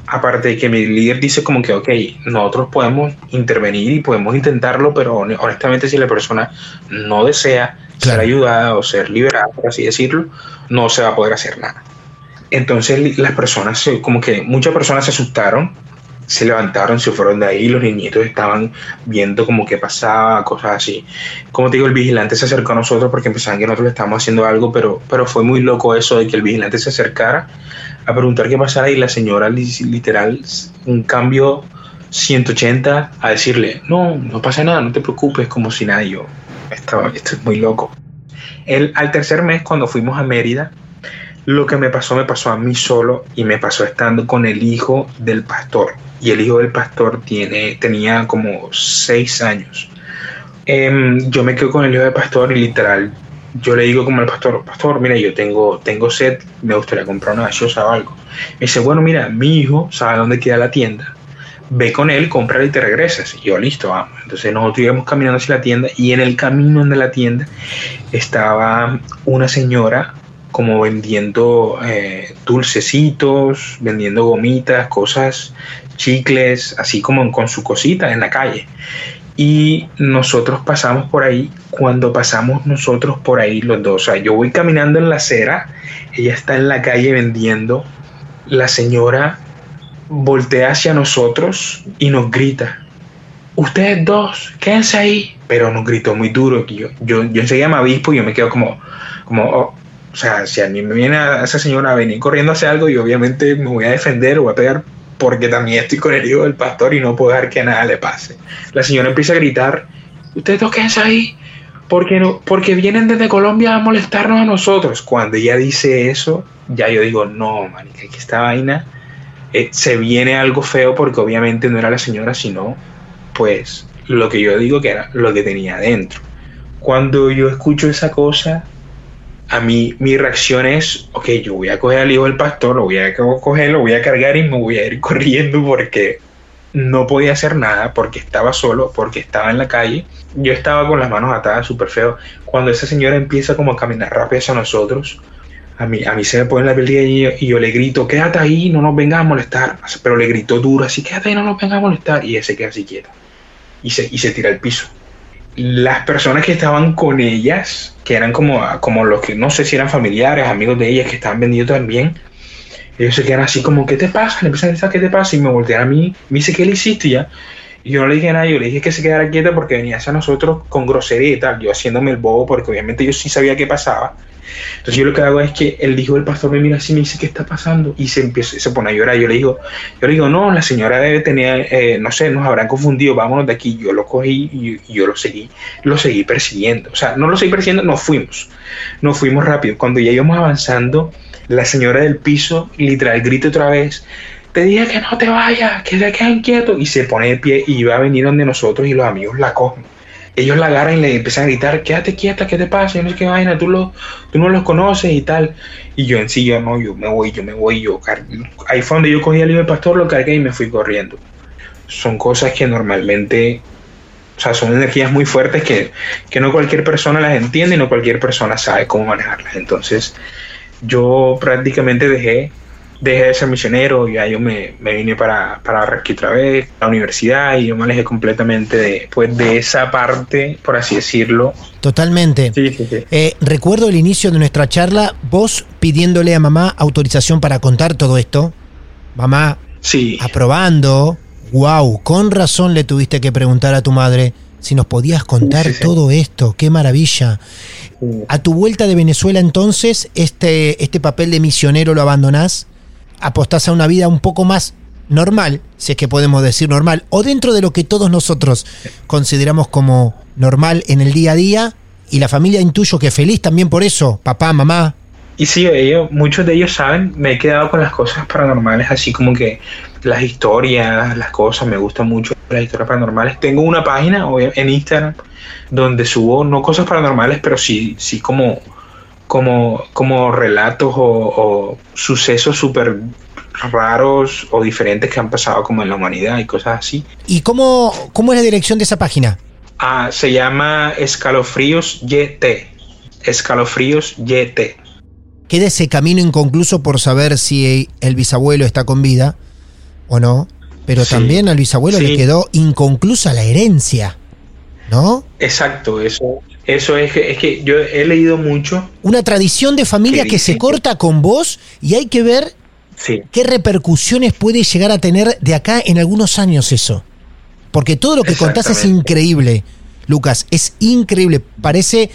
aparte 0.07 0.49
de 0.49 0.57
que 0.57 0.69
mi 0.69 0.87
líder 0.87 1.21
dice 1.21 1.43
como 1.43 1.63
que, 1.63 1.73
ok, 1.73 1.89
nosotros 2.27 2.69
podemos 2.71 3.13
intervenir 3.31 3.93
y 3.93 4.01
podemos 4.01 4.35
intentarlo, 4.35 4.95
pero 4.95 5.17
honestamente 5.19 5.89
si 5.89 5.99
la 5.99 6.07
persona 6.07 6.51
no 6.91 7.25
desea 7.25 7.79
ser 7.99 8.21
ayudada 8.21 8.77
o 8.77 8.83
ser 8.83 9.11
liberada, 9.11 9.49
por 9.49 9.69
así 9.69 9.85
decirlo, 9.85 10.27
no 10.69 10.89
se 10.89 11.03
va 11.03 11.09
a 11.09 11.17
poder 11.17 11.35
hacer 11.35 11.59
nada. 11.59 11.83
Entonces 12.51 13.19
las 13.19 13.33
personas, 13.33 13.89
como 14.03 14.21
que 14.21 14.43
muchas 14.43 14.73
personas 14.73 15.05
se 15.05 15.11
asustaron, 15.11 15.73
se 16.27 16.45
levantaron, 16.45 16.99
se 17.01 17.11
fueron 17.11 17.41
de 17.41 17.47
ahí, 17.47 17.69
los 17.69 17.83
niñitos 17.83 18.25
estaban 18.25 18.73
viendo 19.05 19.45
como 19.47 19.67
que 19.67 19.79
pasaba, 19.79 20.45
cosas 20.45 20.73
así. 20.73 21.05
Como 21.53 21.71
te 21.71 21.77
digo, 21.77 21.87
el 21.87 21.95
vigilante 21.95 22.37
se 22.37 22.47
acercó 22.47 22.73
a 22.73 22.77
nosotros 22.77 23.11
porque 23.11 23.31
pensaban 23.31 23.59
que 23.59 23.67
nosotros 23.67 23.85
le 23.85 23.91
estábamos 23.91 24.23
haciendo 24.23 24.45
algo, 24.45 24.73
pero, 24.73 25.03
pero 25.09 25.27
fue 25.27 25.43
muy 25.43 25.61
loco 25.61 25.95
eso 25.95 26.19
de 26.19 26.27
que 26.27 26.37
el 26.37 26.43
vigilante 26.43 26.79
se 26.79 26.91
acercara 26.91 27.49
a 28.07 28.15
preguntar 28.15 28.49
qué 28.49 28.59
pasara 28.59 28.91
y 28.91 28.97
la 28.97 29.09
señora 29.09 29.49
literal 29.49 30.41
un 30.87 31.03
cambio 31.03 31.65
180 32.11 33.13
a 33.21 33.31
decirle, 33.31 33.83
no, 33.89 34.17
no 34.17 34.41
pasa 34.41 34.63
nada, 34.63 34.81
no 34.81 34.93
te 34.93 35.01
preocupes, 35.01 35.49
como 35.49 35.71
si 35.71 35.85
nada, 35.85 36.03
yo 36.03 36.27
estaba, 36.71 37.09
esto 37.09 37.37
es 37.37 37.45
muy 37.45 37.57
loco. 37.57 37.91
El, 38.67 38.93
al 38.95 39.11
tercer 39.11 39.43
mes, 39.43 39.63
cuando 39.63 39.87
fuimos 39.87 40.19
a 40.19 40.23
Mérida, 40.23 40.71
lo 41.47 41.67
que 41.67 41.77
me 41.77 41.91
pasó 41.91 42.17
me 42.17 42.25
pasó 42.25 42.51
a 42.51 42.57
mí 42.57 42.75
solo 42.75 43.25
y 43.35 43.45
me 43.45 43.59
pasó 43.59 43.85
estando 43.85 44.27
con 44.27 44.47
el 44.47 44.63
hijo 44.63 45.07
del 45.19 45.45
pastor. 45.45 45.95
Y 46.21 46.31
el 46.31 46.41
hijo 46.41 46.59
del 46.59 46.73
pastor 46.73 47.21
tiene, 47.25 47.77
tenía 47.81 48.27
como 48.27 48.73
seis 48.73 49.43
años. 49.43 49.91
Em, 50.67 51.31
yo 51.31 51.45
me 51.45 51.55
quedo 51.55 51.71
con 51.71 51.85
el 51.85 51.93
hijo 51.93 52.03
del 52.03 52.13
pastor 52.13 52.53
y 52.53 52.61
literal 52.61 53.13
yo 53.61 53.77
le 53.77 53.85
digo 53.85 54.05
como 54.05 54.21
al 54.21 54.27
pastor, 54.27 54.65
pastor, 54.65 55.01
mira, 55.01 55.17
yo 55.17 55.33
tengo, 55.33 55.79
tengo 55.79 56.11
sed, 56.11 56.41
me 56.63 56.75
gustaría 56.75 57.05
comprar 57.05 57.35
una 57.35 57.45
gaseosa 57.45 57.87
o 57.87 57.91
algo. 57.91 58.17
Me 58.55 58.61
dice, 58.67 58.81
bueno, 58.81 59.01
mira, 59.01 59.29
mi 59.29 59.61
hijo 59.61 59.89
sabe 59.93 60.19
dónde 60.19 60.41
queda 60.41 60.57
la 60.57 60.71
tienda. 60.71 61.15
Ve 61.71 61.93
con 61.93 62.11
él, 62.11 62.29
compra 62.29 62.63
y 62.65 62.71
te 62.71 62.81
regresas. 62.81 63.35
Y 63.35 63.47
yo, 63.47 63.59
listo, 63.59 63.91
vamos. 63.91 64.19
Entonces 64.25 64.53
nosotros 64.53 64.81
íbamos 64.81 65.05
caminando 65.05 65.37
hacia 65.37 65.57
la 65.57 65.61
tienda 65.61 65.89
y 65.97 66.13
en 66.13 66.21
el 66.21 66.37
camino 66.37 66.85
de 66.85 66.97
la 66.97 67.11
tienda 67.11 67.47
estaba 68.11 68.99
una 69.25 69.47
señora 69.47 70.15
como 70.55 70.81
vendiendo 70.81 71.81
eh, 71.85 72.33
dulcecitos, 72.47 73.79
vendiendo 73.81 74.25
gomitas, 74.25 74.87
cosas, 74.87 75.53
chicles, 75.97 76.77
así 76.79 77.03
como 77.03 77.29
con 77.33 77.49
su 77.49 77.65
cosita 77.65 78.13
en 78.13 78.21
la 78.21 78.31
calle 78.31 78.69
y 79.37 79.89
nosotros 79.99 80.61
pasamos 80.65 81.11
por 81.11 81.25
ahí. 81.25 81.51
Cuando 81.71 82.13
pasamos 82.13 82.67
nosotros 82.67 83.19
por 83.19 83.41
ahí 83.41 83.61
los 83.63 83.83
dos, 83.83 84.03
o 84.03 84.13
sea, 84.13 84.23
yo 84.23 84.35
voy 84.35 84.53
caminando 84.53 85.01
en 85.01 85.11
la 85.11 85.17
acera, 85.17 85.71
ella 86.13 86.35
está 86.35 86.55
en 86.55 86.69
la 86.69 86.83
calle 86.83 87.11
vendiendo, 87.11 87.85
la 88.47 88.69
señora 88.69 89.41
voltea 90.09 90.71
hacia 90.71 90.95
nosotros 90.95 91.83
y 91.99 92.11
nos 92.11 92.31
grita, 92.31 92.85
ustedes 93.57 94.05
dos, 94.05 94.55
quédense 94.61 94.99
ahí, 94.99 95.37
pero 95.49 95.73
nos 95.73 95.85
gritó 95.85 96.15
muy 96.15 96.29
duro, 96.29 96.65
yo, 96.67 96.91
yo, 97.01 97.25
yo 97.25 97.43
enseguida 97.43 97.67
me 97.67 97.77
avispo 97.77 98.13
y 98.13 98.19
yo 98.19 98.23
me 98.23 98.35
quedo 98.35 98.51
como, 98.51 98.79
como 99.25 99.51
oh, 99.51 99.75
o 100.15 100.17
sea, 100.17 100.47
si 100.47 100.61
a 100.61 100.69
mí 100.69 100.81
me 100.81 100.95
viene 100.95 101.17
a 101.17 101.43
esa 101.43 101.59
señora 101.59 101.91
a 101.91 101.97
venir 101.97 102.21
corriendo 102.21 102.53
hacia 102.53 102.71
algo, 102.71 102.89
y 102.89 102.97
obviamente 102.97 103.57
me 103.57 103.67
voy 103.67 103.85
a 103.85 103.91
defender 103.91 104.39
o 104.39 104.45
voy 104.45 104.53
a 104.53 104.55
pegar 104.55 104.85
porque 105.19 105.49
también 105.49 105.83
estoy 105.83 105.99
con 105.99 106.15
el 106.15 106.25
hijo 106.25 106.45
del 106.45 106.55
pastor 106.55 106.95
y 106.95 107.01
no 107.01 107.17
puedo 107.17 107.33
dejar 107.33 107.51
que 107.51 107.65
nada 107.65 107.85
le 107.85 107.97
pase. 107.97 108.37
La 108.73 108.85
señora 108.85 109.09
empieza 109.09 109.33
a 109.33 109.37
gritar, 109.37 109.89
ustedes 110.37 110.61
dos 110.61 110.71
quédense 110.71 111.01
ahí, 111.01 111.37
porque, 111.89 112.21
no, 112.21 112.41
porque 112.45 112.77
vienen 112.77 113.09
desde 113.09 113.29
Colombia 113.29 113.75
a 113.75 113.81
molestarnos 113.81 114.41
a 114.41 114.45
nosotros. 114.45 115.03
Cuando 115.03 115.37
ella 115.37 115.57
dice 115.57 116.11
eso, 116.11 116.45
ya 116.69 116.89
yo 116.89 117.01
digo, 117.01 117.25
no, 117.25 117.69
manica, 117.69 118.03
que 118.09 118.17
esta 118.17 118.41
vaina 118.41 118.87
eh, 119.53 119.71
se 119.73 119.97
viene 119.97 120.37
algo 120.37 120.63
feo 120.63 120.95
porque 120.95 121.21
obviamente 121.21 121.69
no 121.69 121.81
era 121.81 121.91
la 121.91 121.99
señora, 121.99 122.35
sino 122.35 122.77
pues 123.35 123.89
lo 124.07 124.29
que 124.29 124.41
yo 124.41 124.57
digo 124.59 124.81
que 124.81 124.91
era 124.91 125.11
lo 125.13 125.35
que 125.35 125.43
tenía 125.43 125.75
adentro. 125.75 126.21
Cuando 126.79 127.33
yo 127.33 127.49
escucho 127.49 127.91
esa 127.91 128.13
cosa, 128.13 128.63
a 129.55 129.61
mí 129.61 129.95
mi 130.01 130.17
reacción 130.17 130.67
es, 130.67 131.09
ok, 131.13 131.29
yo 131.45 131.55
voy 131.55 131.69
a 131.69 131.79
coger 131.79 132.01
al 132.01 132.11
hijo 132.11 132.25
del 132.25 132.37
pastor, 132.37 132.75
lo 132.75 132.83
voy 132.83 132.99
a 132.99 133.15
coger, 133.15 133.71
lo 133.71 133.79
voy 133.79 133.93
a 133.93 134.03
cargar 134.03 134.37
y 134.37 134.43
me 134.43 134.59
voy 134.59 134.79
a 134.79 134.87
ir 134.87 135.01
corriendo 135.01 135.65
porque 135.65 136.19
no 136.73 137.07
podía 137.07 137.33
hacer 137.33 137.55
nada, 137.55 137.95
porque 137.95 138.19
estaba 138.19 138.53
solo, 138.53 138.91
porque 138.93 139.21
estaba 139.21 139.53
en 139.53 139.59
la 139.59 139.69
calle. 139.69 140.07
Yo 140.35 140.53
estaba 140.53 140.89
con 140.89 140.99
las 140.99 141.09
manos 141.09 141.33
atadas, 141.33 141.69
súper 141.69 141.87
feo. 141.87 142.17
Cuando 142.45 142.73
esa 142.73 142.89
señora 142.89 143.15
empieza 143.15 143.55
como 143.55 143.71
a 143.71 143.77
caminar 143.77 144.13
rápido 144.13 144.41
hacia 144.41 144.55
nosotros, 144.55 145.21
a 145.79 145.87
mí, 145.87 146.05
a 146.05 146.15
mí 146.15 146.25
se 146.25 146.39
me 146.39 146.47
pone 146.47 146.67
la 146.67 146.75
piel 146.75 146.91
y, 146.91 147.25
y 147.25 147.47
yo 147.47 147.61
le 147.61 147.71
grito, 147.71 148.09
quédate 148.09 148.41
ahí, 148.41 148.71
no 148.71 148.83
nos 148.83 148.97
vengas 148.97 149.21
a 149.21 149.23
molestar. 149.23 149.79
Pero 150.03 150.17
le 150.17 150.27
grito 150.27 150.59
duro, 150.59 150.85
así, 150.85 151.05
quédate 151.05 151.29
ahí, 151.29 151.37
no 151.37 151.45
nos 151.45 151.61
vengas 151.61 151.79
a 151.79 151.81
molestar. 151.81 152.25
Y 152.25 152.31
ella 152.31 152.43
se 152.43 152.57
queda 152.57 152.71
así 152.71 152.85
quieta. 152.85 153.11
Y 153.85 153.91
se, 153.91 154.09
y 154.11 154.19
se 154.19 154.33
tira 154.33 154.51
al 154.51 154.59
piso 154.59 154.89
las 155.57 156.05
personas 156.05 156.45
que 156.45 156.53
estaban 156.53 156.95
con 156.95 157.21
ellas, 157.21 157.95
que 158.05 158.15
eran 158.15 158.33
como, 158.33 158.61
como 158.81 159.05
los 159.05 159.21
que 159.21 159.35
no 159.35 159.51
sé 159.51 159.65
si 159.65 159.77
eran 159.77 159.89
familiares, 159.89 160.47
amigos 160.47 160.79
de 160.79 160.89
ellas 160.89 161.09
que 161.09 161.17
estaban 161.17 161.41
vendiendo 161.41 161.75
también, 161.75 162.19
ellos 162.99 163.15
se 163.15 163.25
quedan 163.25 163.41
así 163.41 163.63
como, 163.63 163.87
¿qué 163.87 163.97
te 163.97 164.09
pasa? 164.09 164.39
Le 164.43 164.49
empiezan 164.49 164.71
a 164.71 164.73
decir, 164.73 164.89
¿qué 164.91 165.01
te 165.01 165.11
pasa? 165.11 165.37
Y 165.37 165.41
me 165.41 165.51
voltean 165.51 165.83
a 165.83 165.85
mí, 165.85 166.15
me 166.29 166.39
dice, 166.39 166.53
¿qué 166.53 166.65
le 166.65 166.73
hiciste 166.73 167.09
ya? 167.09 167.29
Y 167.85 167.93
yo 167.93 168.01
no 168.01 168.09
le 168.09 168.15
dije 168.17 168.33
nada, 168.33 168.47
yo 168.47 168.59
le 168.59 168.67
dije 168.67 168.81
que 168.81 168.91
se 168.91 169.03
quedara 169.03 169.31
quieta 169.31 169.55
porque 169.55 169.77
venía 169.77 169.99
hacia 169.99 170.13
nosotros 170.13 170.63
con 170.71 170.87
grosería 170.87 171.37
y 171.37 171.39
tal, 171.39 171.61
yo 171.61 171.71
haciéndome 171.71 172.11
el 172.11 172.17
bobo 172.17 172.47
porque 172.47 172.71
obviamente 172.71 173.05
yo 173.05 173.13
sí 173.13 173.29
sabía 173.29 173.55
qué 173.57 173.67
pasaba. 173.67 174.17
Entonces 174.79 174.97
yo 174.97 175.05
lo 175.05 175.13
que 175.13 175.23
hago 175.23 175.41
es 175.41 175.53
que 175.53 175.77
el 175.81 175.99
hijo 175.99 176.15
del 176.15 176.25
pastor 176.25 176.51
me 176.51 176.61
mira 176.61 176.77
así 176.77 176.93
y 176.93 176.95
me 176.95 177.01
dice, 177.01 177.19
¿qué 177.19 177.27
está 177.27 177.45
pasando? 177.45 177.95
Y 177.97 178.09
se 178.09 178.23
empieza, 178.23 178.59
se 178.59 178.71
pone 178.71 178.91
a 178.91 178.93
llorar. 178.93 179.17
Yo 179.17 179.29
le 179.29 179.35
digo, 179.35 179.59
yo 180.01 180.09
le 180.09 180.15
digo, 180.15 180.29
no, 180.29 180.51
la 180.53 180.63
señora 180.63 180.99
debe 180.99 181.21
tener, 181.21 181.69
eh, 181.71 181.99
no 181.99 182.11
sé, 182.11 182.31
nos 182.31 182.47
habrán 182.47 182.69
confundido, 182.69 183.15
vámonos 183.15 183.47
de 183.47 183.53
aquí. 183.53 183.79
Yo 183.79 183.93
lo 183.93 184.07
cogí 184.07 184.51
y, 184.53 184.93
yo 184.93 185.07
lo 185.07 185.17
seguí, 185.17 185.51
lo 185.83 185.97
seguí 185.97 186.25
persiguiendo. 186.25 186.91
O 186.91 186.97
sea, 186.97 187.17
no 187.17 187.29
lo 187.29 187.37
seguí 187.37 187.51
persiguiendo, 187.51 187.83
nos 187.83 188.03
fuimos. 188.03 188.49
Nos 189.01 189.19
fuimos 189.19 189.45
rápido. 189.45 189.77
Cuando 189.79 190.01
ya 190.01 190.11
íbamos 190.13 190.37
avanzando, 190.37 191.13
la 191.49 191.65
señora 191.65 192.01
del 192.01 192.17
piso 192.17 192.71
literal 192.77 193.21
grita 193.21 193.49
otra 193.49 193.69
vez, 193.69 194.05
te 194.55 194.65
dije 194.65 194.87
que 194.87 195.01
no 195.03 195.19
te 195.19 195.29
vayas, 195.29 195.83
que 195.83 195.99
se 195.99 196.13
queden 196.13 196.41
quietos. 196.41 196.81
Y 196.81 196.87
se 196.87 197.05
pone 197.05 197.29
de 197.29 197.37
pie 197.37 197.65
y 197.67 197.85
va 197.85 197.97
a 197.97 198.01
venir 198.01 198.25
donde 198.25 198.47
nosotros 198.47 198.89
y 198.89 198.95
los 198.95 199.05
amigos 199.05 199.39
la 199.39 199.53
cogen 199.53 199.85
ellos 200.37 200.57
la 200.57 200.67
agarran 200.67 200.99
y 200.99 201.01
le 201.01 201.17
empiezan 201.17 201.45
a 201.45 201.47
gritar, 201.47 201.83
quédate 201.83 202.15
quieta, 202.15 202.47
¿qué 202.47 202.59
te 202.59 202.67
pasa? 202.67 202.99
Yo 202.99 203.05
no 203.05 203.11
sé 203.11 203.17
qué 203.17 203.27
vaina, 203.27 203.57
tú, 203.57 203.69
lo, 203.69 203.93
tú 204.33 204.39
no 204.39 204.49
los 204.49 204.65
conoces 204.65 205.13
y 205.13 205.23
tal. 205.23 205.55
Y 205.95 206.07
yo 206.07 206.19
en 206.19 206.29
sí, 206.29 206.45
yo 206.45 206.61
no, 206.61 206.81
yo 206.81 206.95
me 206.95 207.09
voy, 207.09 207.31
yo 207.31 207.45
me 207.45 207.53
voy, 207.53 207.81
yo 207.81 208.01
Ahí 208.67 208.83
fue 208.83 208.97
donde 208.97 209.11
yo 209.11 209.23
cogí 209.23 209.41
al 209.41 209.49
libro 209.49 209.63
del 209.63 209.73
pastor, 209.73 209.97
lo 209.97 210.09
cargué 210.09 210.35
y 210.35 210.41
me 210.41 210.53
fui 210.53 210.71
corriendo. 210.71 211.19
Son 211.87 212.19
cosas 212.19 212.53
que 212.53 212.67
normalmente, 212.67 213.61
o 214.37 214.41
sea, 214.41 214.55
son 214.55 214.75
energías 214.75 215.13
muy 215.13 215.25
fuertes 215.25 215.63
que, 215.63 215.93
que 216.29 216.41
no 216.41 216.51
cualquier 216.51 216.83
persona 216.83 217.21
las 217.21 217.37
entiende 217.37 217.77
y 217.77 217.79
no 217.79 217.89
cualquier 217.89 218.19
persona 218.19 218.57
sabe 218.57 218.89
cómo 218.89 219.05
manejarlas. 219.07 219.55
Entonces, 219.55 220.17
yo 220.83 221.39
prácticamente 221.41 222.09
dejé 222.09 222.51
dejé 223.05 223.25
de 223.27 223.35
ser 223.35 223.49
misionero, 223.49 224.09
ya 224.09 224.27
yo 224.27 224.41
me, 224.41 224.75
me 224.81 224.95
vine 224.95 225.15
para, 225.15 225.61
para 225.63 225.99
aquí 225.99 226.15
otra 226.15 226.31
vez, 226.31 226.69
la 226.81 226.89
universidad, 226.89 227.57
y 227.59 227.67
yo 227.67 227.77
me 227.77 227.85
alejé 227.85 228.03
completamente 228.05 228.77
de, 228.77 229.09
pues, 229.15 229.37
de 229.37 229.59
esa 229.59 229.91
parte, 229.91 230.59
por 230.65 230.77
así 230.77 230.97
decirlo. 230.97 231.53
Totalmente. 231.81 232.53
Sí, 232.55 232.71
sí, 232.73 232.87
sí. 232.89 233.05
Eh, 233.11 233.35
recuerdo 233.41 233.89
el 233.89 233.97
inicio 233.97 234.31
de 234.31 234.39
nuestra 234.39 234.69
charla, 234.69 235.15
vos 235.31 235.65
pidiéndole 235.81 236.35
a 236.35 236.41
mamá 236.41 236.75
autorización 236.77 237.41
para 237.41 237.59
contar 237.61 237.95
todo 237.95 238.19
esto. 238.19 238.53
Mamá 239.15 239.59
Sí, 239.81 240.19
aprobando. 240.23 241.19
Wow, 241.53 242.01
con 242.03 242.31
razón 242.31 242.73
le 242.75 242.85
tuviste 242.85 243.21
que 243.21 243.31
preguntar 243.31 243.75
a 243.75 243.83
tu 243.83 243.93
madre 243.93 244.33
si 244.61 244.75
nos 244.75 244.87
podías 244.87 245.25
contar 245.25 245.67
Sí, 245.67 245.75
sí. 245.75 245.83
todo 245.83 246.11
esto. 246.11 246.55
Qué 246.57 246.71
maravilla. 246.71 247.39
A 248.29 248.39
tu 248.39 248.55
vuelta 248.55 248.87
de 248.87 248.95
Venezuela 248.95 249.41
entonces, 249.41 250.09
este, 250.15 250.83
este 250.83 251.01
papel 251.01 251.31
de 251.31 251.39
misionero 251.41 251.95
lo 251.95 252.01
abandonás, 252.01 252.67
apostás 253.21 253.69
a 253.69 253.73
una 253.73 253.87
vida 253.87 254.09
un 254.09 254.21
poco 254.21 254.45
más 254.45 254.75
normal, 255.09 255.61
si 255.77 255.93
es 255.93 255.97
que 255.97 256.09
podemos 256.09 256.43
decir 256.43 256.69
normal, 256.69 257.05
o 257.11 257.23
dentro 257.23 257.53
de 257.53 257.61
lo 257.61 257.73
que 257.73 257.85
todos 257.85 258.11
nosotros 258.11 258.67
consideramos 259.07 259.69
como 259.69 260.15
normal 260.37 260.83
en 260.89 261.01
el 261.01 261.13
día 261.13 261.33
a 261.33 261.35
día, 261.35 261.75
y 262.11 262.19
la 262.19 262.29
familia 262.29 262.61
intuyo 262.61 262.99
que 262.99 263.11
feliz 263.11 263.41
también 263.41 263.69
por 263.69 263.83
eso, 263.83 264.21
papá, 264.23 264.53
mamá. 264.53 264.95
Y 265.37 265.47
sí, 265.47 265.67
ellos, 265.67 266.11
muchos 266.13 266.47
de 266.47 266.55
ellos 266.55 266.73
saben, 266.73 267.13
me 267.17 267.33
he 267.33 267.39
quedado 267.39 267.71
con 267.71 267.81
las 267.81 267.93
cosas 267.93 268.25
paranormales, 268.27 268.91
así 268.91 269.13
como 269.13 269.33
que 269.33 269.61
las 270.05 270.23
historias, 270.23 271.17
las 271.17 271.31
cosas, 271.31 271.67
me 271.67 271.77
gustan 271.77 272.09
mucho 272.09 272.35
las 272.51 272.63
historias 272.63 272.87
paranormales. 272.87 273.41
Tengo 273.41 273.63
una 273.63 273.83
página 273.83 274.29
en 274.55 274.69
Instagram 274.69 275.15
donde 275.71 276.05
subo 276.05 276.45
no 276.45 276.63
cosas 276.63 276.87
paranormales, 276.87 277.41
pero 277.41 277.59
sí, 277.59 277.97
sí 277.99 278.21
como, 278.21 278.61
como, 279.27 279.83
como 279.93 280.31
relatos 280.33 280.95
o, 280.97 281.03
o 281.03 281.79
sucesos 281.95 282.57
súper 282.57 283.01
raros 283.71 284.47
o 284.51 284.63
diferentes 284.63 285.11
que 285.13 285.21
han 285.21 285.31
pasado 285.31 285.63
como 285.63 285.83
en 285.83 285.89
la 285.89 285.97
humanidad 285.97 286.39
y 286.39 286.45
cosas 286.47 286.79
así. 286.81 287.05
¿Y 287.27 287.43
cómo, 287.43 287.93
cómo 288.13 288.33
es 288.33 288.39
la 288.39 288.43
dirección 288.43 288.79
de 288.79 288.85
esa 288.85 288.99
página? 288.99 289.39
Ah, 289.79 290.09
se 290.13 290.33
llama 290.33 290.93
Escalofríos 290.99 292.01
YT. 292.03 292.45
Escalofríos 293.23 294.17
YT. 294.19 294.77
Queda 295.49 295.67
ese 295.67 295.89
camino 295.89 296.21
inconcluso 296.21 296.83
por 296.83 297.01
saber 297.01 297.39
si 297.39 297.89
el 298.01 298.15
bisabuelo 298.17 298.65
está 298.65 298.85
con 298.85 299.03
vida 299.03 299.37
o 300.09 300.21
no, 300.21 300.49
pero 300.87 301.05
Sí. 301.05 301.11
también 301.11 301.49
al 301.49 301.57
bisabuelo 301.57 301.99
le 302.01 302.17
quedó 302.17 302.49
inconclusa 302.53 303.33
la 303.33 303.43
herencia, 303.43 304.19
¿no? 304.91 305.25
Exacto, 305.45 306.01
eso, 306.01 306.41
eso 306.67 306.97
es 306.97 307.13
que, 307.13 307.31
es 307.33 307.39
que 307.39 307.63
yo 307.65 307.79
he 307.79 308.05
leído 308.07 308.37
mucho. 308.37 308.89
Una 309.03 309.23
tradición 309.23 309.77
de 309.77 309.85
familia 309.85 310.25
Que 310.25 310.31
que 310.31 310.39
se 310.39 310.57
corta 310.59 310.97
con 310.97 311.23
vos 311.23 311.59
y 311.81 311.95
hay 311.95 312.07
que 312.07 312.23
ver 312.23 312.55
Sí, 312.97 313.23
qué 313.33 313.43
repercusiones 313.43 314.33
puede 314.33 314.63
llegar 314.63 314.91
a 314.93 314.99
tener 314.99 315.37
de 315.41 315.55
acá 315.55 315.83
en 315.85 315.99
algunos 315.99 316.39
años 316.39 316.71
eso. 316.73 317.03
Porque 317.73 317.97
todo 317.97 318.15
lo 318.17 318.23
que 318.23 318.37
contás 318.37 318.71
es 318.71 318.85
increíble, 318.85 319.65
Lucas, 320.07 320.47
es 320.53 320.75
increíble. 320.79 321.41
Parece 321.61 322.09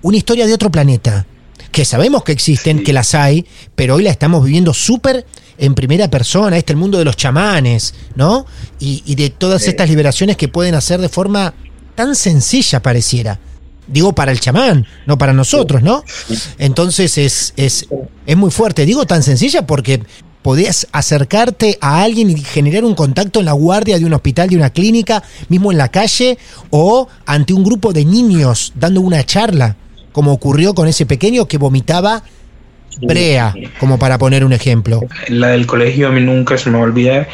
una 0.00 0.16
historia 0.16 0.46
de 0.46 0.54
otro 0.54 0.70
planeta. 0.70 1.26
Que 1.70 1.84
sabemos 1.84 2.24
que 2.24 2.32
existen, 2.32 2.78
Sí. 2.78 2.84
que 2.84 2.92
las 2.94 3.14
hay, 3.14 3.46
pero 3.74 3.94
hoy 3.96 4.02
la 4.04 4.10
estamos 4.10 4.42
viviendo 4.44 4.72
súper 4.74 5.26
en 5.58 5.74
primera 5.74 6.08
persona. 6.08 6.56
Este 6.56 6.72
el 6.72 6.78
mundo 6.78 6.98
de 6.98 7.04
los 7.04 7.16
chamanes, 7.16 7.94
¿no? 8.14 8.46
Y, 8.80 9.02
y 9.04 9.14
de 9.16 9.28
todas 9.30 9.62
Sí. 9.62 9.68
estas 9.70 9.88
liberaciones 9.88 10.36
que 10.38 10.48
pueden 10.48 10.74
hacer 10.74 11.00
de 11.00 11.08
forma 11.10 11.52
tan 11.94 12.14
sencilla, 12.14 12.80
pareciera. 12.80 13.38
Digo 13.86 14.12
para 14.12 14.32
el 14.32 14.40
chamán, 14.40 14.86
no 15.06 15.18
para 15.18 15.32
nosotros, 15.32 15.82
¿no? 15.82 16.04
Entonces 16.58 17.18
es, 17.18 17.52
es, 17.56 17.88
es 18.26 18.36
muy 18.36 18.50
fuerte. 18.50 18.86
Digo 18.86 19.06
tan 19.06 19.22
sencilla 19.22 19.66
porque 19.66 20.02
podías 20.42 20.88
acercarte 20.92 21.78
a 21.80 22.02
alguien 22.02 22.30
y 22.30 22.36
generar 22.38 22.84
un 22.84 22.94
contacto 22.94 23.40
en 23.40 23.46
la 23.46 23.52
guardia 23.52 23.98
de 23.98 24.04
un 24.04 24.12
hospital, 24.12 24.50
de 24.50 24.56
una 24.56 24.70
clínica, 24.70 25.22
mismo 25.48 25.72
en 25.72 25.78
la 25.78 25.88
calle, 25.88 26.38
o 26.70 27.08
ante 27.26 27.54
un 27.54 27.64
grupo 27.64 27.92
de 27.92 28.04
niños 28.04 28.72
dando 28.74 29.00
una 29.00 29.24
charla, 29.24 29.76
como 30.12 30.32
ocurrió 30.32 30.74
con 30.74 30.88
ese 30.88 31.06
pequeño 31.06 31.46
que 31.46 31.58
vomitaba 31.58 32.22
brea, 33.00 33.54
como 33.80 33.98
para 33.98 34.18
poner 34.18 34.44
un 34.44 34.52
ejemplo. 34.52 35.00
la 35.28 35.48
del 35.48 35.66
colegio 35.66 36.08
a 36.08 36.10
mí 36.10 36.20
nunca 36.20 36.58
se 36.58 36.70
me 36.70 36.78
va. 36.78 37.26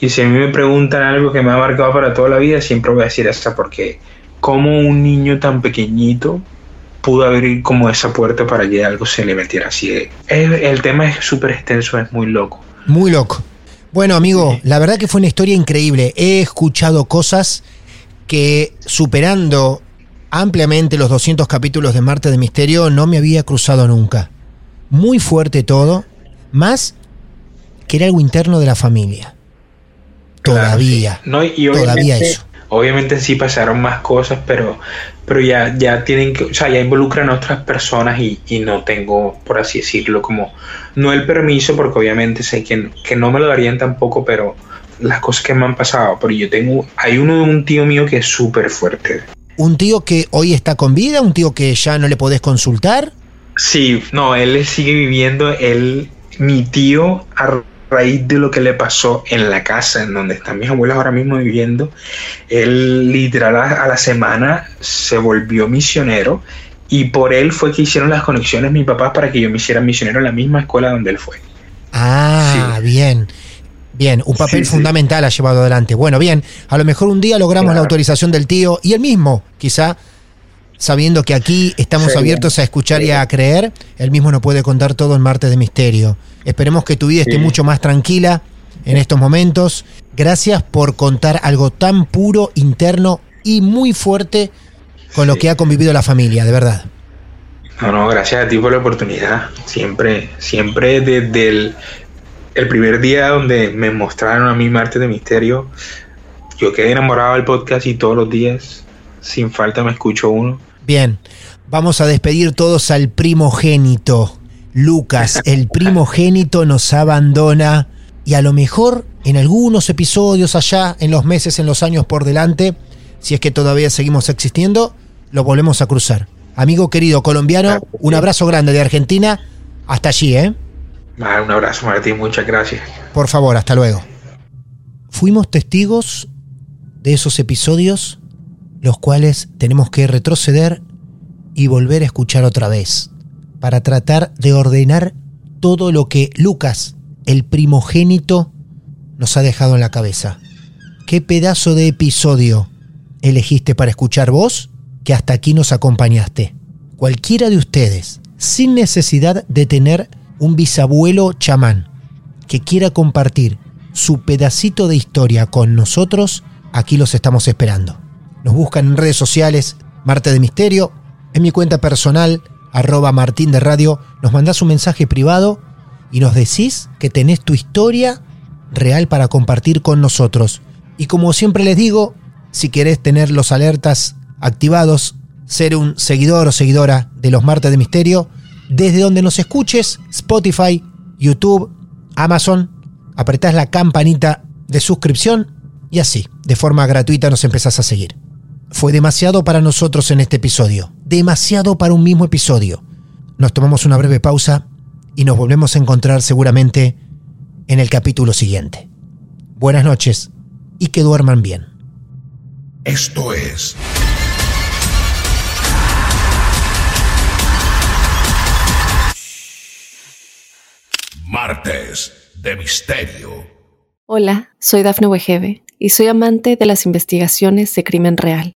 Y 0.00 0.08
si 0.10 0.20
a 0.22 0.28
mí 0.28 0.38
me 0.38 0.48
preguntan 0.48 1.02
algo 1.02 1.32
que 1.32 1.42
me 1.42 1.50
ha 1.52 1.56
marcado 1.56 1.92
para 1.92 2.12
toda 2.12 2.28
la 2.28 2.36
vida, 2.38 2.60
siempre 2.60 2.92
voy 2.92 3.02
a 3.02 3.04
decir 3.04 3.26
esa 3.26 3.54
porque 3.56 3.98
como 4.40 4.78
un 4.78 5.02
niño 5.02 5.38
tan 5.40 5.62
pequeñito 5.62 6.40
pudo 7.00 7.24
abrir 7.24 7.62
como 7.62 7.88
esa 7.88 8.12
puerta 8.12 8.46
para 8.46 8.68
que 8.68 8.84
algo 8.84 9.06
se 9.06 9.24
le 9.24 9.34
metiera 9.34 9.68
así. 9.68 9.90
es- 9.92 10.10
el 10.28 10.82
tema 10.82 11.06
es 11.08 11.24
súper 11.24 11.52
extenso, 11.52 11.98
es 11.98 12.12
muy 12.12 12.26
loco. 12.26 12.60
Muy 12.86 13.10
loco. 13.10 13.42
Bueno, 13.92 14.14
amigo, 14.16 14.60
la 14.64 14.78
verdad 14.78 14.98
que 14.98 15.08
fue 15.08 15.20
una 15.20 15.28
historia 15.28 15.54
increíble. 15.54 16.12
He 16.16 16.40
escuchado 16.42 17.06
cosas 17.06 17.62
que 18.26 18.74
superando 18.84 19.80
ampliamente 20.30 20.98
los 20.98 21.08
200 21.08 21.46
capítulos 21.48 21.94
de 21.94 22.00
Marte 22.02 22.30
de 22.30 22.36
Misterio 22.36 22.90
no 22.90 23.06
me 23.06 23.16
había 23.16 23.44
cruzado 23.44 23.88
nunca. 23.88 24.30
Muy 24.90 25.18
fuerte 25.20 25.62
todo, 25.62 26.04
más 26.52 26.94
que 27.86 27.96
era 27.96 28.06
algo 28.06 28.20
interno 28.20 28.58
de 28.58 28.66
la 28.66 28.74
familia. 28.74 29.35
Todavía. 30.46 31.20
No, 31.24 31.44
y 31.44 31.66
Todavía 31.66 31.92
obviamente, 31.92 32.30
eso. 32.30 32.42
obviamente 32.68 33.20
sí 33.20 33.34
pasaron 33.34 33.80
más 33.80 34.00
cosas, 34.00 34.38
pero, 34.46 34.78
pero 35.24 35.40
ya, 35.40 35.74
ya 35.76 36.04
tienen 36.04 36.32
que, 36.32 36.44
o 36.44 36.54
sea, 36.54 36.68
ya 36.68 36.80
involucran 36.80 37.30
a 37.30 37.34
otras 37.34 37.62
personas 37.64 38.18
y, 38.20 38.40
y 38.48 38.60
no 38.60 38.84
tengo, 38.84 39.38
por 39.44 39.58
así 39.58 39.80
decirlo, 39.80 40.22
como, 40.22 40.52
no 40.94 41.12
el 41.12 41.26
permiso, 41.26 41.76
porque 41.76 41.98
obviamente 41.98 42.42
sé 42.42 42.64
que, 42.64 42.90
que 43.04 43.16
no 43.16 43.30
me 43.30 43.40
lo 43.40 43.46
darían 43.48 43.78
tampoco, 43.78 44.24
pero 44.24 44.56
las 45.00 45.20
cosas 45.20 45.44
que 45.44 45.54
me 45.54 45.64
han 45.64 45.76
pasado, 45.76 46.18
pero 46.20 46.32
yo 46.32 46.48
tengo, 46.48 46.86
hay 46.96 47.18
uno 47.18 47.36
de 47.36 47.42
un 47.42 47.64
tío 47.64 47.84
mío 47.84 48.06
que 48.06 48.18
es 48.18 48.26
súper 48.26 48.70
fuerte. 48.70 49.22
Un 49.56 49.76
tío 49.76 50.02
que 50.04 50.26
hoy 50.30 50.52
está 50.52 50.74
con 50.74 50.94
vida, 50.94 51.20
un 51.20 51.32
tío 51.32 51.52
que 51.52 51.74
ya 51.74 51.98
no 51.98 52.08
le 52.08 52.16
podés 52.16 52.40
consultar. 52.40 53.12
Sí, 53.56 54.02
no, 54.12 54.34
él 54.34 54.66
sigue 54.66 54.92
viviendo, 54.92 55.50
él, 55.50 56.10
mi 56.38 56.64
tío, 56.64 57.24
raíz 57.96 58.28
de 58.28 58.38
lo 58.38 58.50
que 58.50 58.60
le 58.60 58.74
pasó 58.74 59.24
en 59.30 59.48
la 59.50 59.64
casa 59.64 60.02
en 60.02 60.12
donde 60.12 60.34
están 60.34 60.58
mis 60.58 60.68
abuelas 60.68 60.96
ahora 60.96 61.10
mismo 61.10 61.36
viviendo, 61.36 61.90
él 62.48 63.10
literal 63.10 63.56
a, 63.56 63.88
la 63.88 63.96
semana 63.96 64.68
se 64.80 65.16
volvió 65.18 65.68
misionero 65.68 66.42
y 66.88 67.04
por 67.06 67.32
él 67.32 67.52
fue 67.52 67.72
que 67.72 67.82
hicieron 67.82 68.10
las 68.10 68.22
conexiones 68.22 68.70
mis 68.70 68.84
papás 68.84 69.12
para 69.14 69.32
que 69.32 69.40
yo 69.40 69.50
me 69.50 69.56
hiciera 69.56 69.80
misionero 69.80 70.18
en 70.18 70.24
la 70.24 70.32
misma 70.32 70.60
escuela 70.60 70.90
donde 70.90 71.10
él 71.10 71.18
fue. 71.18 71.36
Ah, 71.92 72.78
bien. 72.82 73.26
Bien, 73.94 74.22
un 74.26 74.36
papel 74.36 74.60
Sí, 74.60 74.64
sí. 74.66 74.70
fundamental 74.72 75.24
ha 75.24 75.30
llevado 75.30 75.60
adelante. 75.60 75.94
Bueno, 75.94 76.18
bien, 76.18 76.44
a 76.68 76.76
lo 76.76 76.84
mejor 76.84 77.08
un 77.08 77.20
día 77.22 77.38
logramos 77.38 77.74
la 77.74 77.80
autorización 77.80 78.30
del 78.30 78.46
tío 78.46 78.78
y 78.82 78.92
él 78.92 79.00
mismo, 79.00 79.42
quizá, 79.56 79.96
sabiendo 80.76 81.22
que 81.22 81.34
aquí 81.34 81.72
estamos 81.78 82.14
abiertos 82.14 82.58
a 82.58 82.62
escuchar 82.62 83.02
y 83.02 83.10
a 83.10 83.26
creer, 83.26 83.72
él 83.96 84.10
mismo 84.10 84.30
nos 84.30 84.42
puede 84.42 84.62
contar 84.62 84.94
todo 84.94 85.16
en 85.16 85.22
Martes 85.22 85.48
de 85.48 85.56
Misterio. 85.56 86.18
Esperemos 86.46 86.84
que 86.84 86.96
tu 86.96 87.08
vida 87.08 87.22
esté 87.22 87.38
mucho 87.38 87.64
más 87.64 87.80
tranquila 87.80 88.40
en 88.84 88.96
estos 88.96 89.18
momentos. 89.18 89.84
Gracias 90.16 90.62
por 90.62 90.94
contar 90.94 91.40
algo 91.42 91.70
tan 91.70 92.06
puro, 92.06 92.52
interno 92.54 93.20
y 93.42 93.60
muy 93.60 93.92
fuerte 93.92 94.52
con 95.16 95.26
lo 95.26 95.34
que 95.36 95.50
ha 95.50 95.56
convivido 95.56 95.92
la 95.92 96.02
familia, 96.02 96.44
de 96.44 96.52
verdad. 96.52 96.84
No, 97.82 97.90
no, 97.90 98.06
gracias 98.06 98.46
a 98.46 98.48
ti 98.48 98.58
por 98.58 98.70
la 98.70 98.78
oportunidad. 98.78 99.50
Siempre, 99.64 100.30
siempre 100.38 101.00
desde 101.00 101.48
el, 101.48 101.74
el 102.54 102.68
primer 102.68 103.00
día 103.00 103.30
donde 103.30 103.70
me 103.70 103.90
mostraron 103.90 104.46
a 104.46 104.54
mí 104.54 104.70
Martes 104.70 105.00
de 105.00 105.08
Misterio, 105.08 105.68
yo 106.58 106.72
quedé 106.72 106.92
enamorado 106.92 107.34
del 107.34 107.44
podcast 107.44 107.86
y 107.86 107.94
todos 107.94 108.16
los 108.16 108.30
días, 108.30 108.84
sin 109.20 109.50
falta, 109.50 109.82
me 109.82 109.90
escucho 109.90 110.30
uno. 110.30 110.60
Bien, 110.86 111.18
vamos 111.66 112.00
a 112.00 112.06
despedir 112.06 112.52
todos 112.52 112.92
al 112.92 113.08
primogénito. 113.08 114.38
Lucas, 114.76 115.40
el 115.46 115.68
primogénito 115.68 116.66
nos 116.66 116.92
abandona 116.92 117.88
y 118.26 118.34
a 118.34 118.42
lo 118.42 118.52
mejor 118.52 119.06
en 119.24 119.38
algunos 119.38 119.88
episodios 119.88 120.54
allá, 120.54 120.94
en 121.00 121.10
los 121.10 121.24
meses, 121.24 121.58
en 121.58 121.64
los 121.64 121.82
años 121.82 122.04
por 122.04 122.24
delante, 122.24 122.76
si 123.18 123.32
es 123.32 123.40
que 123.40 123.50
todavía 123.50 123.88
seguimos 123.88 124.28
existiendo, 124.28 124.94
lo 125.30 125.44
volvemos 125.44 125.80
a 125.80 125.86
cruzar. 125.86 126.28
Amigo 126.56 126.90
querido 126.90 127.22
colombiano, 127.22 127.80
un 128.00 128.12
abrazo 128.12 128.44
grande 128.44 128.74
de 128.74 128.82
Argentina. 128.82 129.40
Hasta 129.86 130.10
allí, 130.10 130.36
¿eh? 130.36 130.54
Ah, 131.22 131.40
un 131.42 131.50
abrazo, 131.50 131.86
Martín, 131.86 132.18
muchas 132.18 132.46
gracias. 132.46 132.82
Por 133.14 133.28
favor, 133.28 133.56
hasta 133.56 133.74
luego. 133.74 134.04
Fuimos 135.08 135.50
testigos 135.50 136.28
de 137.00 137.14
esos 137.14 137.38
episodios 137.38 138.18
los 138.82 138.98
cuales 138.98 139.48
tenemos 139.56 139.88
que 139.88 140.06
retroceder 140.06 140.82
y 141.54 141.66
volver 141.66 142.02
a 142.02 142.04
escuchar 142.04 142.44
otra 142.44 142.68
vez 142.68 143.10
para 143.66 143.80
tratar 143.80 144.32
de 144.34 144.52
ordenar 144.52 145.12
todo 145.58 145.90
lo 145.90 146.08
que 146.08 146.30
Lucas, 146.36 146.94
el 147.24 147.44
primogénito, 147.44 148.52
nos 149.18 149.36
ha 149.36 149.42
dejado 149.42 149.74
en 149.74 149.80
la 149.80 149.90
cabeza. 149.90 150.38
¿Qué 151.04 151.20
pedazo 151.20 151.74
de 151.74 151.88
episodio 151.88 152.70
elegiste 153.22 153.74
para 153.74 153.90
escuchar 153.90 154.30
vos 154.30 154.70
que 155.02 155.14
hasta 155.14 155.32
aquí 155.32 155.52
nos 155.52 155.72
acompañaste? 155.72 156.54
Cualquiera 156.96 157.50
de 157.50 157.56
ustedes, 157.56 158.20
sin 158.36 158.76
necesidad 158.76 159.44
de 159.48 159.66
tener 159.66 160.10
un 160.38 160.54
bisabuelo 160.54 161.32
chamán, 161.32 161.88
que 162.46 162.60
quiera 162.60 162.90
compartir 162.90 163.58
su 163.92 164.20
pedacito 164.20 164.86
de 164.86 164.94
historia 164.94 165.46
con 165.46 165.74
nosotros, 165.74 166.44
aquí 166.72 166.98
los 166.98 167.16
estamos 167.16 167.48
esperando. 167.48 167.98
Nos 168.44 168.54
buscan 168.54 168.86
en 168.86 168.96
redes 168.96 169.16
sociales, 169.16 169.76
Marte 170.04 170.32
de 170.32 170.38
Misterio, 170.38 170.92
en 171.34 171.42
mi 171.42 171.50
cuenta 171.50 171.78
personal, 171.78 172.44
arroba 172.76 173.10
Martín 173.10 173.52
de 173.52 173.58
Radio, 173.58 173.98
nos 174.22 174.34
mandás 174.34 174.60
un 174.60 174.68
mensaje 174.68 175.06
privado 175.06 175.62
y 176.12 176.20
nos 176.20 176.34
decís 176.34 176.90
que 176.98 177.08
tenés 177.08 177.40
tu 177.40 177.54
historia 177.54 178.20
real 178.70 179.08
para 179.08 179.28
compartir 179.28 179.80
con 179.80 180.02
nosotros. 180.02 180.60
Y 180.98 181.06
como 181.06 181.32
siempre 181.32 181.64
les 181.64 181.78
digo, 181.78 182.14
si 182.50 182.68
querés 182.68 183.02
tener 183.02 183.30
los 183.30 183.50
alertas 183.50 184.16
activados, 184.40 185.14
ser 185.46 185.74
un 185.74 185.98
seguidor 185.98 186.48
o 186.48 186.52
seguidora 186.52 187.10
de 187.16 187.30
los 187.30 187.42
Martes 187.42 187.70
de 187.70 187.78
Misterio, 187.78 188.28
desde 188.68 189.00
donde 189.00 189.22
nos 189.22 189.38
escuches, 189.38 189.98
Spotify, 190.10 190.84
YouTube, 191.18 191.70
Amazon, 192.14 192.70
apretás 193.16 193.54
la 193.54 193.70
campanita 193.70 194.44
de 194.68 194.80
suscripción 194.80 195.50
y 195.90 196.00
así, 196.00 196.28
de 196.44 196.56
forma 196.56 196.86
gratuita 196.86 197.30
nos 197.30 197.42
empezás 197.42 197.78
a 197.78 197.82
seguir. 197.82 198.25
Fue 198.76 198.92
demasiado 198.92 199.42
para 199.42 199.62
nosotros 199.62 200.10
en 200.10 200.20
este 200.20 200.36
episodio, 200.36 200.92
demasiado 201.02 201.78
para 201.78 201.94
un 201.94 202.02
mismo 202.02 202.26
episodio. 202.26 202.84
Nos 203.38 203.54
tomamos 203.54 203.86
una 203.86 203.96
breve 203.96 204.20
pausa 204.20 204.66
y 205.14 205.24
nos 205.24 205.38
volvemos 205.38 205.74
a 205.74 205.78
encontrar 205.78 206.20
seguramente 206.20 206.98
en 207.68 207.80
el 207.80 207.88
capítulo 207.88 208.34
siguiente. 208.34 208.90
Buenas 209.54 209.82
noches 209.82 210.30
y 210.78 210.88
que 210.88 211.00
duerman 211.00 211.40
bien. 211.40 211.68
Esto 212.84 213.32
es... 213.32 213.74
Martes 221.24 222.12
de 222.42 222.56
Misterio. 222.56 223.30
Hola, 224.04 224.50
soy 224.60 224.82
Dafne 224.82 225.06
Wegebe 225.06 225.62
y 225.78 225.88
soy 225.88 226.08
amante 226.08 226.56
de 226.56 226.66
las 226.66 226.84
investigaciones 226.84 227.74
de 227.74 227.82
crimen 227.82 228.18
real. 228.18 228.55